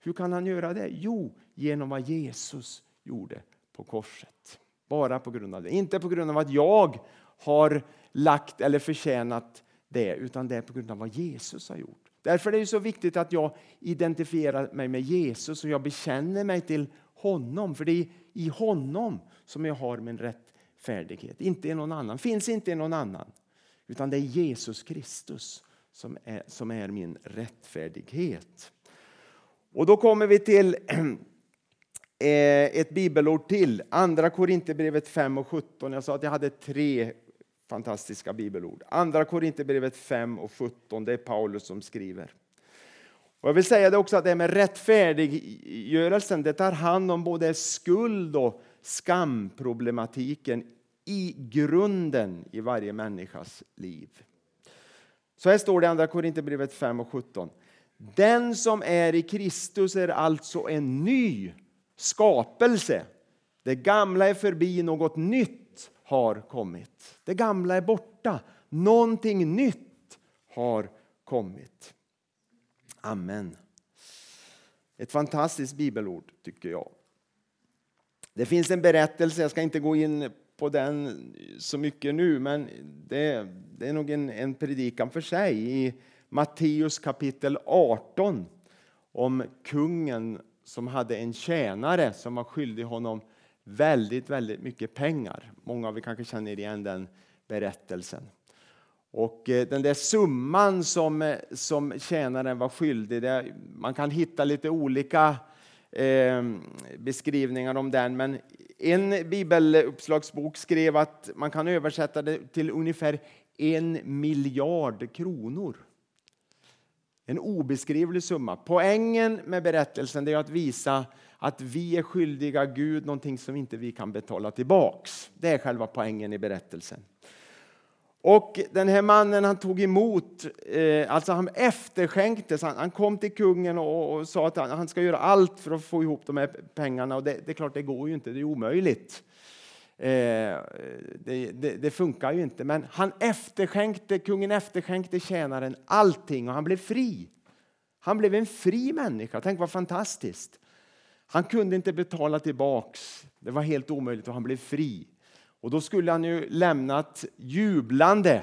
Hur 0.00 0.12
kan 0.12 0.32
han 0.32 0.46
göra 0.46 0.74
det? 0.74 0.88
Jo, 0.88 1.38
genom 1.54 1.88
vad 1.88 2.00
Jesus 2.00 2.82
gjorde 3.04 3.42
på 3.72 3.84
korset. 3.84 4.60
Bara 4.88 5.18
på 5.18 5.30
grund 5.30 5.54
av 5.54 5.62
det. 5.62 5.70
Inte 5.70 6.00
på 6.00 6.08
grund 6.08 6.30
av 6.30 6.38
att 6.38 6.50
jag 6.50 7.00
har 7.38 7.82
lagt 8.12 8.60
eller 8.60 8.78
förtjänat 8.78 9.64
det, 9.88 10.14
utan 10.14 10.48
det 10.48 10.56
är 10.56 10.62
på 10.62 10.72
grund 10.72 10.90
av 10.90 10.98
vad 10.98 11.08
Jesus 11.08 11.68
har 11.68 11.76
gjort. 11.76 12.10
Därför 12.22 12.52
är 12.52 12.58
det 12.58 12.66
så 12.66 12.78
viktigt 12.78 13.16
att 13.16 13.32
jag 13.32 13.56
identifierar 13.80 14.72
mig 14.72 14.88
med 14.88 15.00
Jesus 15.00 15.64
och 15.64 15.70
jag 15.70 15.82
bekänner 15.82 16.44
mig 16.44 16.60
till 16.60 16.86
honom. 17.14 17.74
För 17.74 17.84
det 17.84 17.92
är 17.92 18.08
i 18.32 18.48
honom 18.48 19.20
som 19.44 19.64
jag 19.64 19.74
har 19.74 19.98
min 19.98 20.18
rättfärdighet, 20.18 21.40
inte 21.40 21.68
i 21.68 21.74
någon 21.74 21.92
annan. 21.92 22.18
finns 22.18 22.48
inte 22.48 22.70
i 22.70 22.74
någon 22.74 22.92
annan, 22.92 23.32
utan 23.86 24.10
det 24.10 24.16
är 24.16 24.20
Jesus 24.20 24.82
Kristus 24.82 25.64
som 25.92 26.18
är, 26.24 26.42
som 26.46 26.70
är 26.70 26.88
min 26.88 27.18
rättfärdighet. 27.24 28.72
Och 29.72 29.86
då 29.86 29.96
kommer 29.96 30.26
vi 30.26 30.38
till 30.38 30.76
eh, 32.18 32.80
ett 32.80 32.90
bibelord 32.90 33.48
till, 33.48 33.82
Andra 33.90 34.30
Korinthierbrevet 34.30 35.08
5 35.08 35.38
och 35.38 35.48
17. 35.48 35.92
Jag 35.92 36.04
sa 36.04 36.14
att 36.14 36.22
jag 36.22 36.30
hade 36.30 36.50
tre 36.50 37.12
fantastiska 37.68 38.32
bibelord. 38.32 38.82
Andra 38.88 39.24
Korinthierbrevet 39.24 39.96
5 39.96 40.38
och 40.38 40.52
17, 40.52 41.04
det 41.04 41.12
är 41.12 41.16
Paulus 41.16 41.66
som 41.66 41.82
skriver. 41.82 42.34
Och 43.40 43.48
jag 43.48 43.54
vill 43.54 43.64
säga 43.64 43.90
det 43.90 43.96
också 43.96 44.16
att 44.16 44.24
det 44.24 44.30
här 44.30 44.36
med 44.36 44.50
rättfärdiggörelsen, 44.50 46.42
det 46.42 46.52
tar 46.52 46.72
hand 46.72 47.10
om 47.10 47.24
både 47.24 47.54
skuld 47.54 48.36
och 48.36 48.62
skamproblematiken 48.82 50.64
i 51.04 51.34
grunden 51.38 52.44
i 52.52 52.60
varje 52.60 52.92
människas 52.92 53.62
liv. 53.76 54.22
Så 55.42 55.50
här 55.50 55.58
står 55.58 55.80
det 55.80 55.84
i 55.84 55.88
Andra 55.88 56.06
Korinthierbrevet 56.06 56.72
5 56.72 57.00
och 57.00 57.08
17. 57.08 57.50
Den 57.96 58.56
som 58.56 58.82
är 58.82 59.14
i 59.14 59.22
Kristus 59.22 59.96
är 59.96 60.08
alltså 60.08 60.68
en 60.68 61.04
ny 61.04 61.52
skapelse. 61.96 63.06
Det 63.62 63.74
gamla 63.74 64.28
är 64.28 64.34
förbi, 64.34 64.82
något 64.82 65.16
nytt 65.16 65.90
har 66.04 66.40
kommit. 66.48 67.18
Det 67.24 67.34
gamla 67.34 67.76
är 67.76 67.80
borta, 67.80 68.40
någonting 68.68 69.56
nytt 69.56 70.18
har 70.54 70.90
kommit. 71.24 71.94
Amen. 73.00 73.56
Ett 74.96 75.12
fantastiskt 75.12 75.74
bibelord, 75.74 76.32
tycker 76.44 76.68
jag. 76.68 76.90
Det 78.34 78.46
finns 78.46 78.70
en 78.70 78.82
berättelse, 78.82 79.42
jag 79.42 79.50
ska 79.50 79.62
inte 79.62 79.80
gå 79.80 79.96
in 79.96 80.30
på 80.56 80.68
den 80.68 81.34
så 81.58 81.78
mycket 81.78 82.14
nu, 82.14 82.38
men 82.38 82.68
det, 83.08 83.46
det 83.80 83.88
är 83.88 83.92
nog 83.92 84.10
en, 84.10 84.30
en 84.30 84.54
predikan 84.54 85.10
för 85.10 85.20
sig 85.20 85.70
i 85.70 85.94
Matteus 86.28 86.98
kapitel 86.98 87.58
18 87.66 88.46
om 89.12 89.42
kungen 89.64 90.40
som 90.64 90.86
hade 90.86 91.16
en 91.16 91.32
tjänare 91.32 92.12
som 92.12 92.34
var 92.34 92.44
skyldig 92.44 92.84
honom 92.84 93.20
väldigt, 93.64 94.30
väldigt 94.30 94.60
mycket 94.60 94.94
pengar. 94.94 95.52
Många 95.64 95.88
av 95.88 95.96
er 95.96 96.00
kanske 96.00 96.24
känner 96.24 96.58
igen 96.58 96.82
den 96.82 97.08
berättelsen. 97.48 98.22
Och 99.10 99.48
eh, 99.50 99.68
den 99.68 99.82
där 99.82 99.94
summan 99.94 100.84
som, 100.84 101.22
eh, 101.22 101.36
som 101.52 101.98
tjänaren 101.98 102.58
var 102.58 102.68
skyldig, 102.68 103.22
det, 103.22 103.54
man 103.74 103.94
kan 103.94 104.10
hitta 104.10 104.44
lite 104.44 104.70
olika 104.70 105.36
eh, 105.92 106.44
beskrivningar 106.98 107.74
om 107.74 107.90
den, 107.90 108.16
men 108.16 108.38
en 108.82 109.30
bibeluppslagsbok 109.30 110.56
skrev 110.56 110.96
att 110.96 111.30
man 111.34 111.50
kan 111.50 111.68
översätta 111.68 112.22
det 112.22 112.52
till 112.52 112.70
ungefär 112.70 113.18
en 113.60 113.98
miljard 114.04 115.12
kronor. 115.12 115.76
En 117.26 117.38
obeskrivlig 117.38 118.22
summa. 118.22 118.56
Poängen 118.56 119.40
med 119.44 119.62
berättelsen 119.62 120.28
är 120.28 120.36
att 120.36 120.50
visa 120.50 121.06
att 121.38 121.60
vi 121.60 121.96
är 121.96 122.02
skyldiga 122.02 122.66
Gud 122.66 123.06
någonting 123.06 123.38
som 123.38 123.56
inte 123.56 123.76
vi 123.76 123.92
kan 123.92 124.12
betala 124.12 124.50
tillbaks. 124.50 125.30
Det 125.34 125.48
är 125.48 125.58
själva 125.58 125.86
poängen 125.86 126.32
i 126.32 126.38
berättelsen. 126.38 127.04
Och 128.22 128.60
den 128.72 128.88
här 128.88 129.02
mannen 129.02 129.44
han 129.44 129.56
tog 129.56 129.80
emot, 129.80 130.46
eh, 130.66 131.14
alltså 131.14 131.32
han 131.32 131.48
efterskänktes, 131.54 132.62
han, 132.62 132.76
han 132.76 132.90
kom 132.90 133.18
till 133.18 133.34
kungen 133.34 133.78
och, 133.78 134.14
och, 134.14 134.28
sa 134.28 134.46
att 134.46 134.56
han, 134.56 134.70
han, 134.70 134.88
ska 134.88 135.02
göra 135.02 135.18
allt 135.18 135.60
för 135.60 135.70
att 135.70 135.84
få 135.84 136.02
ihop 136.02 136.26
de 136.26 136.36
här 136.36 136.46
pengarna 136.74 137.16
och 137.16 137.24
det, 137.24 137.40
det 137.46 137.52
är 137.52 137.54
klart 137.54 137.74
det 137.74 137.82
går 137.82 138.08
ju 138.08 138.14
inte, 138.14 138.30
det 138.30 138.40
är 138.40 138.44
omöjligt. 138.44 139.22
Eh, 140.00 140.58
det, 141.18 141.52
det, 141.52 141.76
det, 141.76 141.90
funkar 141.90 142.32
ju 142.32 142.42
inte, 142.42 142.64
men 142.64 142.86
han 142.90 143.12
efterskänkte, 143.20 144.18
kungen 144.18 144.50
efterskänkte 144.50 145.20
tjänaren 145.20 145.76
allting 145.84 146.48
och 146.48 146.54
han 146.54 146.64
blev 146.64 146.76
fri. 146.76 147.28
Han 148.00 148.18
blev 148.18 148.34
en 148.34 148.46
fri 148.46 148.92
människa, 148.92 149.40
tänk 149.40 149.60
vad 149.60 149.70
fantastiskt. 149.70 150.60
Han 151.26 151.44
kunde 151.44 151.76
inte 151.76 151.92
betala 151.92 152.38
tillbaks, 152.38 153.26
det 153.38 153.50
var 153.50 153.62
helt 153.62 153.90
omöjligt 153.90 154.28
och 154.28 154.34
han 154.34 154.42
blev 154.42 154.56
fri. 154.56 155.06
Och 155.60 155.70
då 155.70 155.80
skulle 155.80 156.12
han 156.12 156.24
ju 156.24 156.48
lämnat 156.48 157.24
jublande 157.36 158.42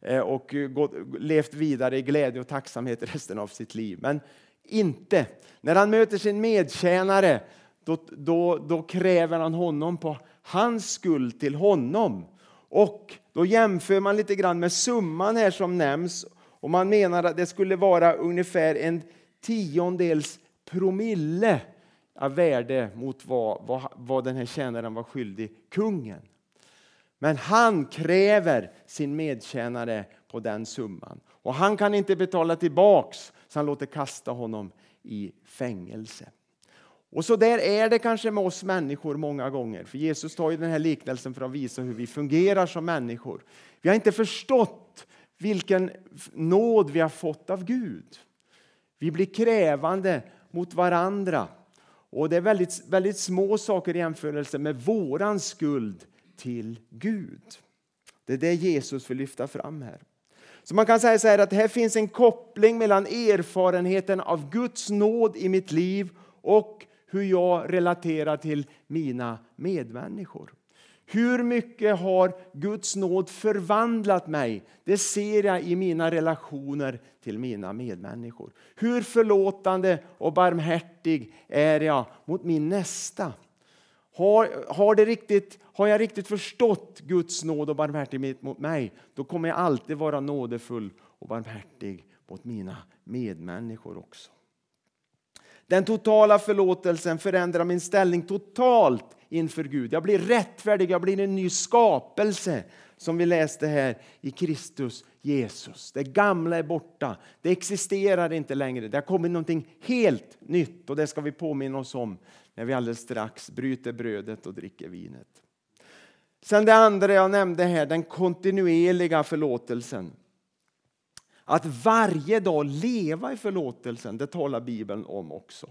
eh, 0.00 0.20
och 0.20 0.54
och 0.76 0.94
levt 1.18 1.54
vidare 1.54 1.98
i 1.98 2.02
glädje 2.02 2.40
och 2.40 2.48
tacksamhet 2.48 3.14
resten 3.14 3.38
av 3.38 3.46
sitt 3.46 3.74
liv. 3.74 3.98
Men 4.02 4.20
inte. 4.62 5.26
När 5.60 5.74
han 5.74 5.90
möter 5.90 6.18
sin 6.18 6.40
medtjänare 6.40 7.40
då, 7.88 7.98
då, 8.10 8.58
då 8.58 8.82
kräver 8.82 9.38
han 9.38 9.54
honom 9.54 9.96
på 9.96 10.16
hans 10.42 10.90
skuld 10.90 11.40
till 11.40 11.54
honom. 11.54 12.24
Och 12.68 13.14
då 13.32 13.46
jämför 13.46 14.00
man 14.00 14.16
lite 14.16 14.34
grann 14.34 14.60
med 14.60 14.72
summan 14.72 15.36
här 15.36 15.50
som 15.50 15.78
nämns 15.78 16.26
och 16.36 16.70
man 16.70 16.88
menar 16.88 17.24
att 17.24 17.36
det 17.36 17.46
skulle 17.46 17.76
vara 17.76 18.12
ungefär 18.12 18.74
en 18.74 19.02
tiondels 19.40 20.38
promille 20.64 21.60
av 22.14 22.34
värde 22.34 22.90
mot 22.94 23.26
vad, 23.26 23.62
vad, 23.66 23.92
vad 23.96 24.24
den 24.24 24.36
här 24.36 24.46
tjänaren 24.46 24.94
var 24.94 25.02
skyldig 25.02 25.50
kungen. 25.68 26.22
Men 27.18 27.36
han 27.36 27.86
kräver 27.86 28.70
sin 28.86 29.16
medtjänare 29.16 30.04
på 30.30 30.40
den 30.40 30.66
summan. 30.66 31.20
Och 31.28 31.54
han 31.54 31.76
kan 31.76 31.94
inte 31.94 32.16
betala 32.16 32.56
tillbaks 32.56 33.32
så 33.48 33.58
han 33.58 33.66
låter 33.66 33.86
kasta 33.86 34.30
honom 34.30 34.72
i 35.02 35.32
fängelse. 35.44 36.30
Och 37.10 37.24
så 37.24 37.36
där 37.36 37.58
är 37.58 37.88
det 37.88 37.98
kanske 37.98 38.30
med 38.30 38.44
oss 38.44 38.64
människor 38.64 39.16
många 39.16 39.50
gånger. 39.50 39.84
För 39.84 39.98
Jesus 39.98 40.34
tar 40.34 40.50
ju 40.50 40.56
den 40.56 40.70
här 40.70 40.78
liknelsen 40.78 41.34
för 41.34 41.44
att 41.44 41.50
visa 41.50 41.82
hur 41.82 41.94
vi 41.94 42.06
fungerar 42.06 42.66
som 42.66 42.84
människor. 42.84 43.44
Vi 43.80 43.88
har 43.88 43.94
inte 43.94 44.12
förstått 44.12 45.06
vilken 45.38 45.90
nåd 46.32 46.90
vi 46.90 47.00
har 47.00 47.08
fått 47.08 47.50
av 47.50 47.64
Gud. 47.64 48.18
Vi 48.98 49.10
blir 49.10 49.26
krävande 49.26 50.22
mot 50.50 50.74
varandra. 50.74 51.48
Och 52.10 52.28
det 52.28 52.36
är 52.36 52.40
väldigt, 52.40 52.82
väldigt 52.88 53.18
små 53.18 53.58
saker 53.58 53.96
i 53.96 53.98
jämförelse 53.98 54.58
med 54.58 54.82
våran 54.82 55.40
skuld 55.40 56.04
till 56.36 56.80
Gud. 56.90 57.42
Det 58.24 58.32
är 58.32 58.38
det 58.38 58.54
Jesus 58.54 59.10
vill 59.10 59.18
lyfta 59.18 59.46
fram 59.46 59.82
här. 59.82 60.02
Så 60.62 60.74
man 60.74 60.86
kan 60.86 61.00
säga 61.00 61.18
så 61.18 61.28
här 61.28 61.38
att 61.38 61.52
här 61.52 61.68
finns 61.68 61.96
en 61.96 62.08
koppling 62.08 62.78
mellan 62.78 63.06
erfarenheten 63.06 64.20
av 64.20 64.50
Guds 64.50 64.90
nåd 64.90 65.36
i 65.36 65.48
mitt 65.48 65.72
liv 65.72 66.10
och 66.42 66.86
hur 67.10 67.22
jag 67.22 67.74
relaterar 67.74 68.36
till 68.36 68.66
mina 68.86 69.38
medmänniskor. 69.56 70.54
Hur 71.06 71.42
mycket 71.42 71.98
har 71.98 72.34
Guds 72.52 72.96
nåd 72.96 73.28
förvandlat 73.28 74.26
mig? 74.26 74.64
Det 74.84 74.98
ser 74.98 75.44
jag 75.44 75.62
i 75.62 75.76
mina 75.76 76.10
relationer 76.10 77.00
till 77.22 77.38
mina 77.38 77.72
medmänniskor. 77.72 78.52
Hur 78.76 79.02
förlåtande 79.02 79.98
och 80.18 80.32
barmhärtig 80.32 81.34
är 81.48 81.80
jag 81.80 82.04
mot 82.24 82.44
min 82.44 82.68
nästa? 82.68 83.32
Har, 84.14 84.74
har, 84.74 84.94
det 84.94 85.04
riktigt, 85.04 85.58
har 85.62 85.86
jag 85.86 86.00
riktigt 86.00 86.28
förstått 86.28 87.00
Guds 87.00 87.44
nåd 87.44 87.70
och 87.70 87.76
barmhärtighet 87.76 88.42
mot 88.42 88.58
mig, 88.58 88.92
då 89.14 89.24
kommer 89.24 89.48
jag 89.48 89.58
alltid 89.58 89.96
vara 89.96 90.20
nådefull 90.20 90.90
och 91.00 91.28
barmhärtig 91.28 92.06
mot 92.30 92.44
mina 92.44 92.76
medmänniskor 93.04 93.98
också. 93.98 94.30
Den 95.68 95.84
totala 95.84 96.38
förlåtelsen 96.38 97.18
förändrar 97.18 97.64
min 97.64 97.80
ställning 97.80 98.22
totalt 98.22 99.16
inför 99.28 99.64
Gud. 99.64 99.92
Jag 99.92 100.02
blir 100.02 100.18
rättfärdig, 100.18 100.90
jag 100.90 101.00
blir 101.00 101.20
en 101.20 101.34
ny 101.34 101.50
skapelse 101.50 102.64
som 102.96 103.18
vi 103.18 103.26
läste 103.26 103.66
här 103.66 103.98
i 104.20 104.30
Kristus 104.30 105.04
Jesus. 105.22 105.92
Det 105.92 106.04
gamla 106.04 106.56
är 106.56 106.62
borta, 106.62 107.16
det 107.42 107.50
existerar 107.50 108.32
inte 108.32 108.54
längre. 108.54 108.88
Det 108.88 108.96
har 108.96 109.02
kommit 109.02 109.30
någonting 109.30 109.68
helt 109.80 110.38
nytt 110.40 110.90
och 110.90 110.96
det 110.96 111.06
ska 111.06 111.20
vi 111.20 111.32
påminna 111.32 111.78
oss 111.78 111.94
om 111.94 112.18
när 112.54 112.64
vi 112.64 112.72
alldeles 112.72 113.00
strax 113.00 113.50
bryter 113.50 113.92
brödet 113.92 114.46
och 114.46 114.54
dricker 114.54 114.88
vinet. 114.88 115.28
Sen 116.42 116.64
det 116.64 116.74
andra 116.74 117.12
jag 117.12 117.30
nämnde 117.30 117.64
här, 117.64 117.86
den 117.86 118.02
kontinuerliga 118.02 119.22
förlåtelsen. 119.22 120.12
Att 121.50 121.66
varje 121.66 122.40
dag 122.40 122.66
leva 122.66 123.32
i 123.32 123.36
förlåtelsen, 123.36 124.18
det 124.18 124.26
talar 124.26 124.60
Bibeln 124.60 125.04
om 125.04 125.32
också. 125.32 125.70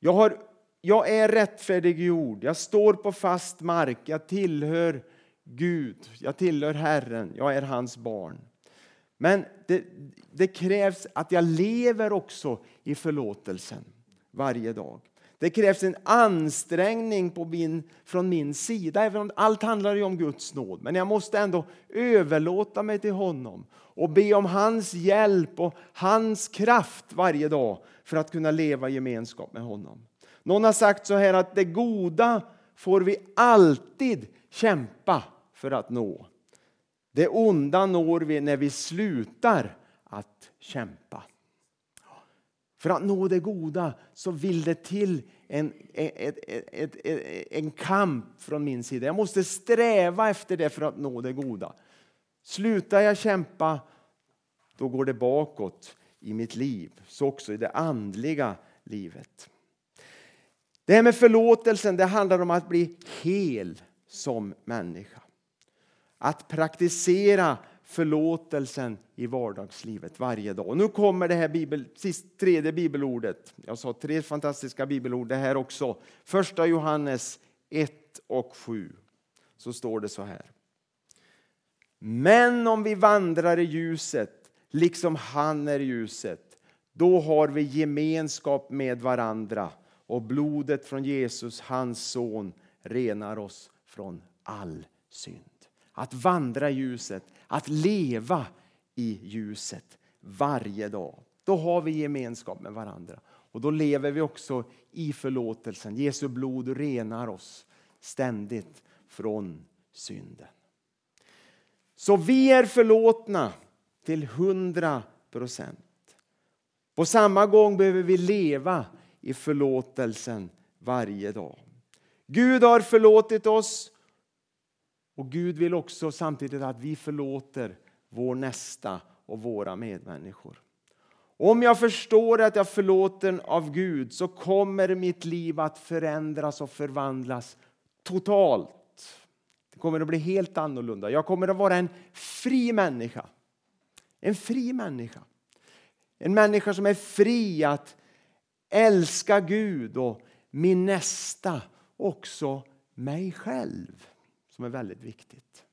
Jag, 0.00 0.12
har, 0.12 0.40
jag 0.80 1.10
är 1.10 1.28
rättfärdiggjord, 1.28 2.44
jag 2.44 2.56
står 2.56 2.94
på 2.94 3.12
fast 3.12 3.60
mark, 3.60 3.98
jag 4.04 4.26
tillhör 4.26 5.04
Gud, 5.44 6.10
jag 6.20 6.36
tillhör 6.36 6.74
Herren, 6.74 7.32
jag 7.36 7.56
är 7.56 7.62
hans 7.62 7.96
barn. 7.96 8.38
Men 9.16 9.44
det, 9.66 9.84
det 10.32 10.46
krävs 10.46 11.06
att 11.12 11.32
jag 11.32 11.44
lever 11.44 12.12
också 12.12 12.58
i 12.84 12.94
förlåtelsen 12.94 13.84
varje 14.30 14.72
dag. 14.72 15.00
Det 15.38 15.50
krävs 15.50 15.82
en 15.82 15.96
ansträngning 16.02 17.30
på 17.30 17.44
min, 17.44 17.82
från 18.04 18.28
min 18.28 18.54
sida, 18.54 19.04
även 19.04 19.20
om 19.20 19.30
allt 19.36 19.62
handlar 19.62 20.02
om 20.02 20.16
Guds 20.16 20.54
nåd. 20.54 20.82
Men 20.82 20.94
jag 20.94 21.06
måste 21.06 21.38
ändå 21.38 21.64
överlåta 21.88 22.82
mig 22.82 22.98
till 22.98 23.12
honom 23.12 23.66
och 23.72 24.10
be 24.10 24.34
om 24.34 24.44
hans 24.44 24.94
hjälp 24.94 25.60
och 25.60 25.74
hans 25.92 26.48
kraft 26.48 27.04
varje 27.12 27.48
dag 27.48 27.78
för 28.04 28.16
att 28.16 28.30
kunna 28.30 28.50
leva 28.50 28.88
i 28.88 28.92
gemenskap 28.92 29.52
med 29.52 29.62
honom. 29.62 29.98
Någon 30.42 30.64
har 30.64 30.72
sagt 30.72 31.06
så 31.06 31.14
här 31.14 31.34
att 31.34 31.54
det 31.54 31.64
goda 31.64 32.42
får 32.76 33.00
vi 33.00 33.16
alltid 33.36 34.26
kämpa 34.50 35.22
för 35.54 35.70
att 35.70 35.90
nå. 35.90 36.26
Det 37.12 37.28
onda 37.28 37.86
når 37.86 38.20
vi 38.20 38.40
när 38.40 38.56
vi 38.56 38.70
slutar 38.70 39.76
att 40.04 40.50
kämpa. 40.58 41.22
För 42.78 42.90
att 42.90 43.02
nå 43.02 43.28
det 43.28 43.40
goda 43.40 43.94
så 44.14 44.30
vill 44.30 44.62
det 44.62 44.84
till 44.84 45.22
en, 45.48 45.72
en, 45.94 46.32
en, 46.72 46.90
en 47.50 47.70
kamp 47.70 48.24
från 48.38 48.64
min 48.64 48.84
sida. 48.84 49.06
Jag 49.06 49.16
måste 49.16 49.44
sträva 49.44 50.30
efter 50.30 50.56
det 50.56 50.70
för 50.70 50.82
att 50.82 50.98
nå 50.98 51.20
det 51.20 51.32
goda. 51.32 51.74
Slutar 52.42 53.00
jag 53.00 53.16
kämpa, 53.16 53.80
då 54.76 54.88
går 54.88 55.04
det 55.04 55.14
bakåt 55.14 55.96
i 56.20 56.34
mitt 56.34 56.56
liv. 56.56 56.92
Så 57.06 57.26
också 57.26 57.52
i 57.52 57.56
det 57.56 57.70
andliga 57.70 58.56
livet. 58.84 59.50
Det 60.84 60.94
här 60.94 61.02
med 61.02 61.14
förlåtelsen 61.14 61.96
det 61.96 62.04
handlar 62.04 62.38
om 62.38 62.50
att 62.50 62.68
bli 62.68 62.96
hel 63.22 63.82
som 64.06 64.54
människa. 64.64 65.20
Att 66.18 66.48
praktisera 66.48 67.58
förlåtelsen 67.88 68.98
i 69.16 69.26
vardagslivet 69.26 70.20
varje 70.20 70.52
dag. 70.52 70.66
Och 70.66 70.76
nu 70.76 70.88
kommer 70.88 71.28
det 71.28 71.34
här 71.34 71.48
bibel, 71.48 71.84
sist, 71.94 72.38
tredje 72.38 72.72
bibelordet. 72.72 73.54
Jag 73.56 73.78
sa 73.78 73.92
tre 73.92 74.22
fantastiska 74.22 74.86
bibelord 74.86 75.28
det 75.28 75.36
här 75.36 75.56
också. 75.56 75.96
Första 76.24 76.66
Johannes 76.66 77.40
1 77.70 77.92
och 78.26 78.56
7. 78.56 78.92
Så 79.56 79.72
står 79.72 80.00
det 80.00 80.08
så 80.08 80.22
här. 80.22 80.50
Men 81.98 82.66
om 82.66 82.82
vi 82.82 82.94
vandrar 82.94 83.58
i 83.58 83.62
ljuset, 83.62 84.50
liksom 84.70 85.16
han 85.16 85.68
är 85.68 85.80
i 85.80 85.84
ljuset, 85.84 86.58
då 86.92 87.20
har 87.20 87.48
vi 87.48 87.62
gemenskap 87.62 88.70
med 88.70 89.00
varandra 89.00 89.70
och 90.06 90.22
blodet 90.22 90.86
från 90.86 91.04
Jesus, 91.04 91.60
hans 91.60 92.04
son, 92.10 92.52
renar 92.82 93.38
oss 93.38 93.70
från 93.84 94.22
all 94.42 94.86
synd. 95.08 95.57
Att 95.98 96.14
vandra 96.14 96.70
i 96.70 96.74
ljuset, 96.74 97.24
att 97.46 97.68
leva 97.68 98.46
i 98.94 99.20
ljuset 99.22 99.98
varje 100.20 100.88
dag. 100.88 101.18
Då 101.44 101.56
har 101.56 101.80
vi 101.80 101.90
gemenskap 101.90 102.60
med 102.60 102.72
varandra. 102.72 103.20
Och 103.26 103.60
då 103.60 103.70
lever 103.70 104.10
vi 104.10 104.20
också 104.20 104.64
i 104.90 105.12
förlåtelsen. 105.12 105.96
Jesu 105.96 106.28
blod 106.28 106.76
renar 106.76 107.28
oss 107.28 107.66
ständigt 108.00 108.82
från 109.08 109.64
synden. 109.92 110.48
Så 111.96 112.16
vi 112.16 112.50
är 112.50 112.64
förlåtna 112.64 113.52
till 114.04 114.26
hundra 114.26 115.02
procent. 115.30 116.16
På 116.94 117.04
samma 117.04 117.46
gång 117.46 117.76
behöver 117.76 118.02
vi 118.02 118.16
leva 118.16 118.86
i 119.20 119.34
förlåtelsen 119.34 120.50
varje 120.78 121.32
dag. 121.32 121.58
Gud 122.26 122.62
har 122.62 122.80
förlåtit 122.80 123.46
oss 123.46 123.92
och 125.18 125.30
Gud 125.30 125.58
vill 125.58 125.74
också 125.74 126.12
samtidigt 126.12 126.62
att 126.62 126.80
vi 126.80 126.96
förlåter 126.96 127.76
vår 128.08 128.34
nästa 128.34 129.00
och 129.26 129.42
våra 129.42 129.76
medmänniskor. 129.76 130.62
Om 131.36 131.62
jag 131.62 131.78
förstår 131.78 132.42
att 132.42 132.56
jag 132.56 132.66
är 132.66 132.70
förlåten 132.70 133.40
av 133.40 133.70
Gud 133.70 134.12
så 134.12 134.28
kommer 134.28 134.94
mitt 134.94 135.24
liv 135.24 135.60
att 135.60 135.78
förändras 135.78 136.60
och 136.60 136.70
förvandlas 136.70 137.56
totalt. 138.02 138.68
Det 139.72 139.78
kommer 139.78 140.00
att 140.00 140.06
bli 140.06 140.18
helt 140.18 140.58
annorlunda. 140.58 141.10
Jag 141.10 141.26
kommer 141.26 141.48
att 141.48 141.56
vara 141.56 141.76
en 141.76 141.88
fri 142.12 142.72
människa. 142.72 143.26
En 144.20 144.34
fri 144.34 144.72
människa. 144.72 145.20
En 146.18 146.34
människa 146.34 146.74
som 146.74 146.86
är 146.86 146.94
fri 146.94 147.64
att 147.64 147.96
älska 148.70 149.40
Gud 149.40 149.96
och 149.96 150.20
min 150.50 150.86
nästa, 150.86 151.62
också 151.96 152.62
mig 152.94 153.32
själv 153.32 154.08
som 154.58 154.64
är 154.64 154.68
väldigt 154.68 155.02
viktigt. 155.02 155.64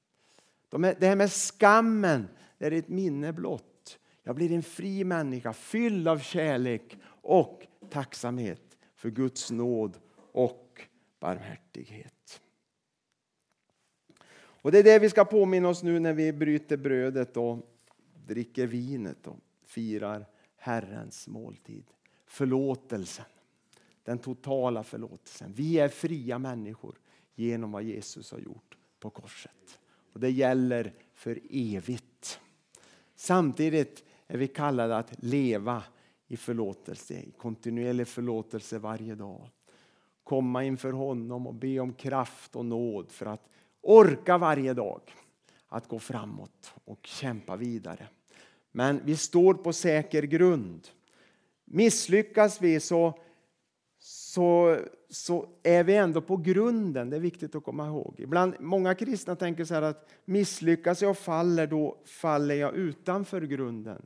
Det 0.69 1.07
här 1.07 1.15
med 1.15 1.31
skammen 1.31 2.27
är 2.57 2.71
ett 2.71 2.87
minne 2.87 3.33
blott. 3.33 3.99
Jag 4.23 4.35
blir 4.35 4.51
en 4.51 4.63
fri 4.63 5.03
människa 5.03 5.53
fylld 5.53 6.07
av 6.07 6.19
kärlek 6.19 6.97
och 7.05 7.67
tacksamhet 7.89 8.77
för 8.95 9.09
Guds 9.09 9.51
nåd 9.51 9.97
och 10.31 10.81
barmhärtighet. 11.19 12.41
Och 14.37 14.71
Det 14.71 14.79
är 14.79 14.83
det 14.83 14.99
vi 14.99 15.09
ska 15.09 15.25
påminna 15.25 15.69
oss 15.69 15.83
nu 15.83 15.99
när 15.99 16.13
vi 16.13 16.33
bryter 16.33 16.77
brödet 16.77 17.37
och 17.37 17.59
dricker 18.27 18.67
vinet 18.67 19.27
och 19.27 19.39
firar 19.63 20.25
Herrens 20.57 21.27
måltid. 21.27 21.85
Förlåtelsen, 22.25 23.25
den 24.03 24.17
totala 24.17 24.83
förlåtelsen. 24.83 25.53
Vi 25.53 25.79
är 25.79 25.89
fria 25.89 26.39
människor 26.39 26.95
genom 27.35 27.71
vad 27.71 27.83
Jesus 27.83 28.31
har 28.31 28.39
gjort 28.39 28.77
på 28.99 29.09
korset. 29.09 29.79
Och 30.13 30.19
Det 30.19 30.29
gäller 30.29 30.93
för 31.13 31.39
evigt. 31.49 32.39
Samtidigt 33.15 34.03
är 34.27 34.37
vi 34.37 34.47
kallade 34.47 34.97
att 34.97 35.23
leva 35.23 35.83
i 36.27 36.37
förlåtelse, 36.37 37.13
i 37.13 37.31
kontinuerlig 37.37 38.07
förlåtelse 38.07 38.79
varje 38.79 39.15
dag. 39.15 39.49
Komma 40.23 40.63
inför 40.63 40.91
honom 40.91 41.47
och 41.47 41.53
be 41.53 41.79
om 41.79 41.93
kraft 41.93 42.55
och 42.55 42.65
nåd 42.65 43.11
för 43.11 43.25
att 43.25 43.49
orka 43.81 44.37
varje 44.37 44.73
dag 44.73 45.01
att 45.67 45.87
gå 45.87 45.99
framåt 45.99 46.73
och 46.85 46.99
kämpa 47.07 47.55
vidare. 47.55 48.07
Men 48.71 49.01
vi 49.05 49.17
står 49.17 49.53
på 49.53 49.73
säker 49.73 50.23
grund. 50.23 50.87
Misslyckas 51.65 52.61
vi 52.61 52.79
så, 52.79 53.19
så, 54.35 54.77
så 55.09 55.49
är 55.63 55.83
vi 55.83 55.95
ändå 55.95 56.21
på 56.21 56.37
grunden. 56.37 57.09
Det 57.09 57.15
är 57.15 57.19
viktigt 57.19 57.55
att 57.55 57.63
komma 57.63 57.87
ihåg. 57.87 58.15
Ibland, 58.17 58.53
många 58.59 58.95
kristna 58.95 59.35
tänker 59.35 59.65
så 59.65 59.73
här 59.73 59.81
att 59.81 60.09
misslyckas 60.25 61.01
jag 61.01 61.11
och 61.11 61.17
faller, 61.17 61.67
då 61.67 61.97
faller 62.05 62.55
jag 62.55 62.75
utanför 62.75 63.41
grunden. 63.41 64.05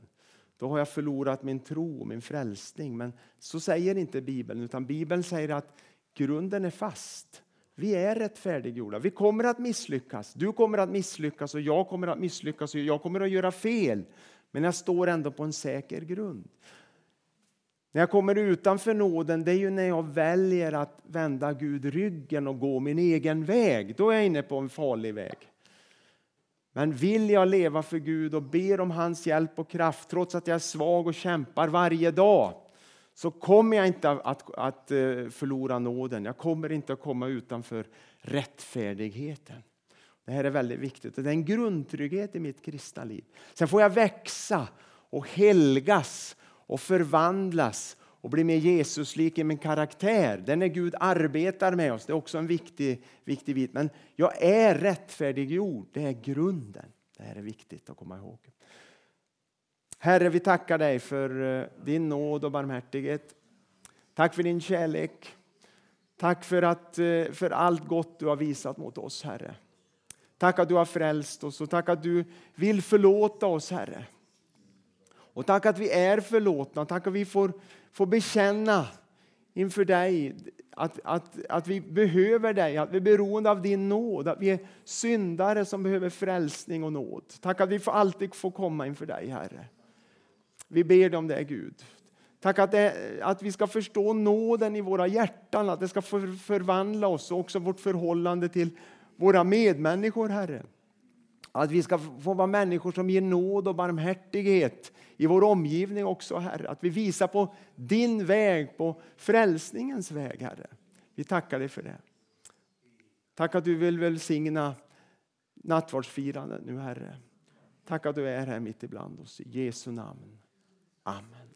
Då 0.58 0.68
har 0.68 0.78
jag 0.78 0.88
förlorat 0.88 1.42
min 1.42 1.60
tro 1.60 2.00
och 2.00 2.06
min 2.06 2.22
frälsning. 2.22 2.96
Men 2.96 3.12
så 3.38 3.60
säger 3.60 3.94
inte 3.94 4.20
Bibeln, 4.20 4.62
utan 4.62 4.86
Bibeln 4.86 5.22
säger 5.22 5.48
att 5.48 5.76
grunden 6.14 6.64
är 6.64 6.70
fast. 6.70 7.42
Vi 7.74 7.94
är 7.94 8.14
rättfärdiggjorda. 8.14 8.98
Vi 8.98 9.10
kommer 9.10 9.44
att 9.44 9.58
misslyckas. 9.58 10.34
Du 10.34 10.52
kommer 10.52 10.78
att 10.78 10.90
misslyckas 10.90 11.54
och 11.54 11.60
jag 11.60 11.88
kommer 11.88 12.06
att 12.06 12.18
misslyckas 12.18 12.74
och 12.74 12.80
jag 12.80 13.02
kommer 13.02 13.20
att 13.20 13.30
göra 13.30 13.52
fel. 13.52 14.04
Men 14.50 14.64
jag 14.64 14.74
står 14.74 15.06
ändå 15.06 15.30
på 15.30 15.42
en 15.42 15.52
säker 15.52 16.00
grund. 16.00 16.48
När 17.92 18.02
jag 18.02 18.10
kommer 18.10 18.34
utanför 18.34 18.94
nåden, 18.94 19.44
det 19.44 19.52
är 19.52 19.56
ju 19.56 19.70
när 19.70 19.88
jag 19.88 20.02
väljer 20.02 20.72
att 20.72 20.98
vända 21.06 21.52
Gud 21.52 21.84
ryggen 21.84 22.48
och 22.48 22.58
gå 22.58 22.80
min 22.80 22.98
egen 22.98 23.44
väg. 23.44 23.96
Då 23.96 24.10
är 24.10 24.14
jag 24.14 24.26
inne 24.26 24.42
på 24.42 24.58
en 24.58 24.68
farlig 24.68 25.14
väg. 25.14 25.36
Men 26.72 26.92
vill 26.92 27.30
jag 27.30 27.48
leva 27.48 27.82
för 27.82 27.98
Gud 27.98 28.34
och 28.34 28.42
ber 28.42 28.80
om 28.80 28.90
hans 28.90 29.26
hjälp 29.26 29.58
och 29.58 29.70
kraft 29.70 30.08
trots 30.08 30.34
att 30.34 30.46
jag 30.46 30.54
är 30.54 30.58
svag 30.58 31.06
och 31.06 31.14
kämpar 31.14 31.68
varje 31.68 32.10
dag 32.10 32.54
så 33.14 33.30
kommer 33.30 33.76
jag 33.76 33.86
inte 33.86 34.10
att, 34.10 34.54
att 34.54 34.90
eh, 34.90 34.96
förlora 35.30 35.78
nåden. 35.78 36.24
Jag 36.24 36.38
kommer 36.38 36.72
inte 36.72 36.92
att 36.92 37.00
komma 37.00 37.26
utanför 37.26 37.86
rättfärdigheten. 38.18 39.62
Det 40.24 40.32
här 40.32 40.44
är 40.44 40.50
väldigt 40.50 40.78
viktigt. 40.78 41.16
Det 41.16 41.22
är 41.22 41.26
en 41.26 41.44
grundtrygghet 41.44 42.36
i 42.36 42.40
mitt 42.40 42.62
kristna 42.62 43.04
liv. 43.04 43.24
Sen 43.54 43.68
får 43.68 43.82
jag 43.82 43.90
växa 43.90 44.68
och 45.10 45.28
helgas 45.28 46.36
och 46.70 46.80
förvandlas 46.80 47.96
och 48.02 48.30
bli 48.30 48.44
mer 48.44 48.56
Jesuslik 48.56 49.38
i 49.38 49.44
min 49.44 49.58
karaktär. 49.58 50.42
Den 50.46 50.62
är 50.62 50.66
Gud 50.66 50.94
arbetar 51.00 51.74
med 51.74 51.92
oss. 51.92 52.06
Det 52.06 52.12
är 52.12 52.16
också 52.16 52.38
en 52.38 52.46
viktig, 52.46 53.04
viktig 53.24 53.54
bit. 53.54 53.72
Men 53.72 53.90
jag 54.16 54.42
är 54.42 54.74
rättfärdiggjord. 54.74 55.88
Det 55.92 56.02
är 56.02 56.12
grunden. 56.12 56.86
Det 57.16 57.22
här 57.22 57.34
är 57.34 57.42
viktigt 57.42 57.90
att 57.90 57.96
komma 57.96 58.16
ihåg. 58.16 58.38
Herre, 59.98 60.28
vi 60.28 60.40
tackar 60.40 60.78
dig 60.78 60.98
för 60.98 61.60
eh, 61.60 61.66
din 61.84 62.08
nåd 62.08 62.44
och 62.44 62.52
barmhärtighet. 62.52 63.34
Tack 64.14 64.34
för 64.34 64.42
din 64.42 64.60
kärlek. 64.60 65.28
Tack 66.16 66.44
för, 66.44 66.62
att, 66.62 66.98
eh, 66.98 67.24
för 67.32 67.50
allt 67.50 67.84
gott 67.84 68.18
du 68.18 68.26
har 68.26 68.36
visat 68.36 68.76
mot 68.76 68.98
oss, 68.98 69.22
Herre. 69.22 69.54
Tack 70.38 70.58
att 70.58 70.68
du 70.68 70.74
har 70.74 70.84
frälst 70.84 71.44
oss 71.44 71.60
och 71.60 71.70
tack 71.70 71.88
att 71.88 72.02
du 72.02 72.24
vill 72.54 72.82
förlåta 72.82 73.46
oss, 73.46 73.70
Herre. 73.70 74.06
Och 75.40 75.46
tack 75.46 75.66
att 75.66 75.78
vi 75.78 75.90
är 75.90 76.20
förlåtna. 76.20 76.84
Tack 76.84 77.06
att 77.06 77.12
vi 77.12 77.24
får, 77.24 77.52
får 77.92 78.06
bekänna 78.06 78.86
inför 79.54 79.84
dig 79.84 80.36
att, 80.70 81.00
att, 81.04 81.46
att 81.48 81.66
vi 81.66 81.80
behöver 81.80 82.54
dig, 82.54 82.76
att 82.76 82.92
vi 82.92 82.96
är 82.96 83.00
beroende 83.00 83.50
av 83.50 83.62
din 83.62 83.88
nåd, 83.88 84.28
att 84.28 84.40
vi 84.40 84.50
är 84.50 84.58
syndare 84.84 85.64
som 85.64 85.82
behöver 85.82 86.10
frälsning 86.10 86.84
och 86.84 86.92
nåd. 86.92 87.24
Tack 87.40 87.60
att 87.60 87.68
vi 87.68 87.78
får 87.78 87.92
alltid 87.92 88.34
får 88.34 88.50
komma 88.50 88.86
inför 88.86 89.06
dig, 89.06 89.28
Herre. 89.28 89.64
Vi 90.68 90.84
ber 90.84 91.10
dig 91.10 91.18
om 91.18 91.28
det, 91.28 91.44
Gud. 91.44 91.74
Tack 92.40 92.58
att, 92.58 92.70
det, 92.70 92.94
att 93.22 93.42
vi 93.42 93.52
ska 93.52 93.66
förstå 93.66 94.12
nåden 94.12 94.76
i 94.76 94.80
våra 94.80 95.06
hjärtan, 95.06 95.68
att 95.68 95.80
det 95.80 95.88
ska 95.88 96.02
för, 96.02 96.38
förvandla 96.38 97.06
oss 97.06 97.30
och 97.30 97.38
också 97.38 97.58
vårt 97.58 97.80
förhållande 97.80 98.48
till 98.48 98.70
våra 99.16 99.44
medmänniskor, 99.44 100.28
Herre. 100.28 100.62
Att 101.52 101.70
vi 101.70 101.82
ska 101.82 101.98
få 101.98 102.34
vara 102.34 102.46
människor 102.46 102.92
som 102.92 103.10
ger 103.10 103.20
nåd 103.20 103.68
och 103.68 103.74
barmhärtighet 103.74 104.92
i 105.20 105.26
vår 105.26 105.42
omgivning 105.42 106.06
också, 106.06 106.36
Herre. 106.36 106.68
Att 106.68 106.84
vi 106.84 106.88
visar 106.88 107.26
på 107.26 107.54
din 107.74 108.26
väg, 108.26 108.76
på 108.76 109.00
frälsningens 109.16 110.10
väg, 110.10 110.42
Herre. 110.42 110.66
Vi 111.14 111.24
tackar 111.24 111.58
dig 111.58 111.68
för 111.68 111.82
det. 111.82 111.96
Tack 113.34 113.54
att 113.54 113.64
du 113.64 113.74
vill 113.74 113.98
välsigna 113.98 114.74
nattvardsfirandet 115.54 116.64
nu, 116.64 116.78
Herre. 116.78 117.16
Tack 117.84 118.06
att 118.06 118.14
du 118.14 118.28
är 118.28 118.46
här 118.46 118.60
mitt 118.60 118.82
ibland 118.82 119.20
oss. 119.20 119.40
I 119.40 119.64
Jesu 119.64 119.92
namn. 119.92 120.38
Amen. 121.02 121.24
Amen. 121.24 121.49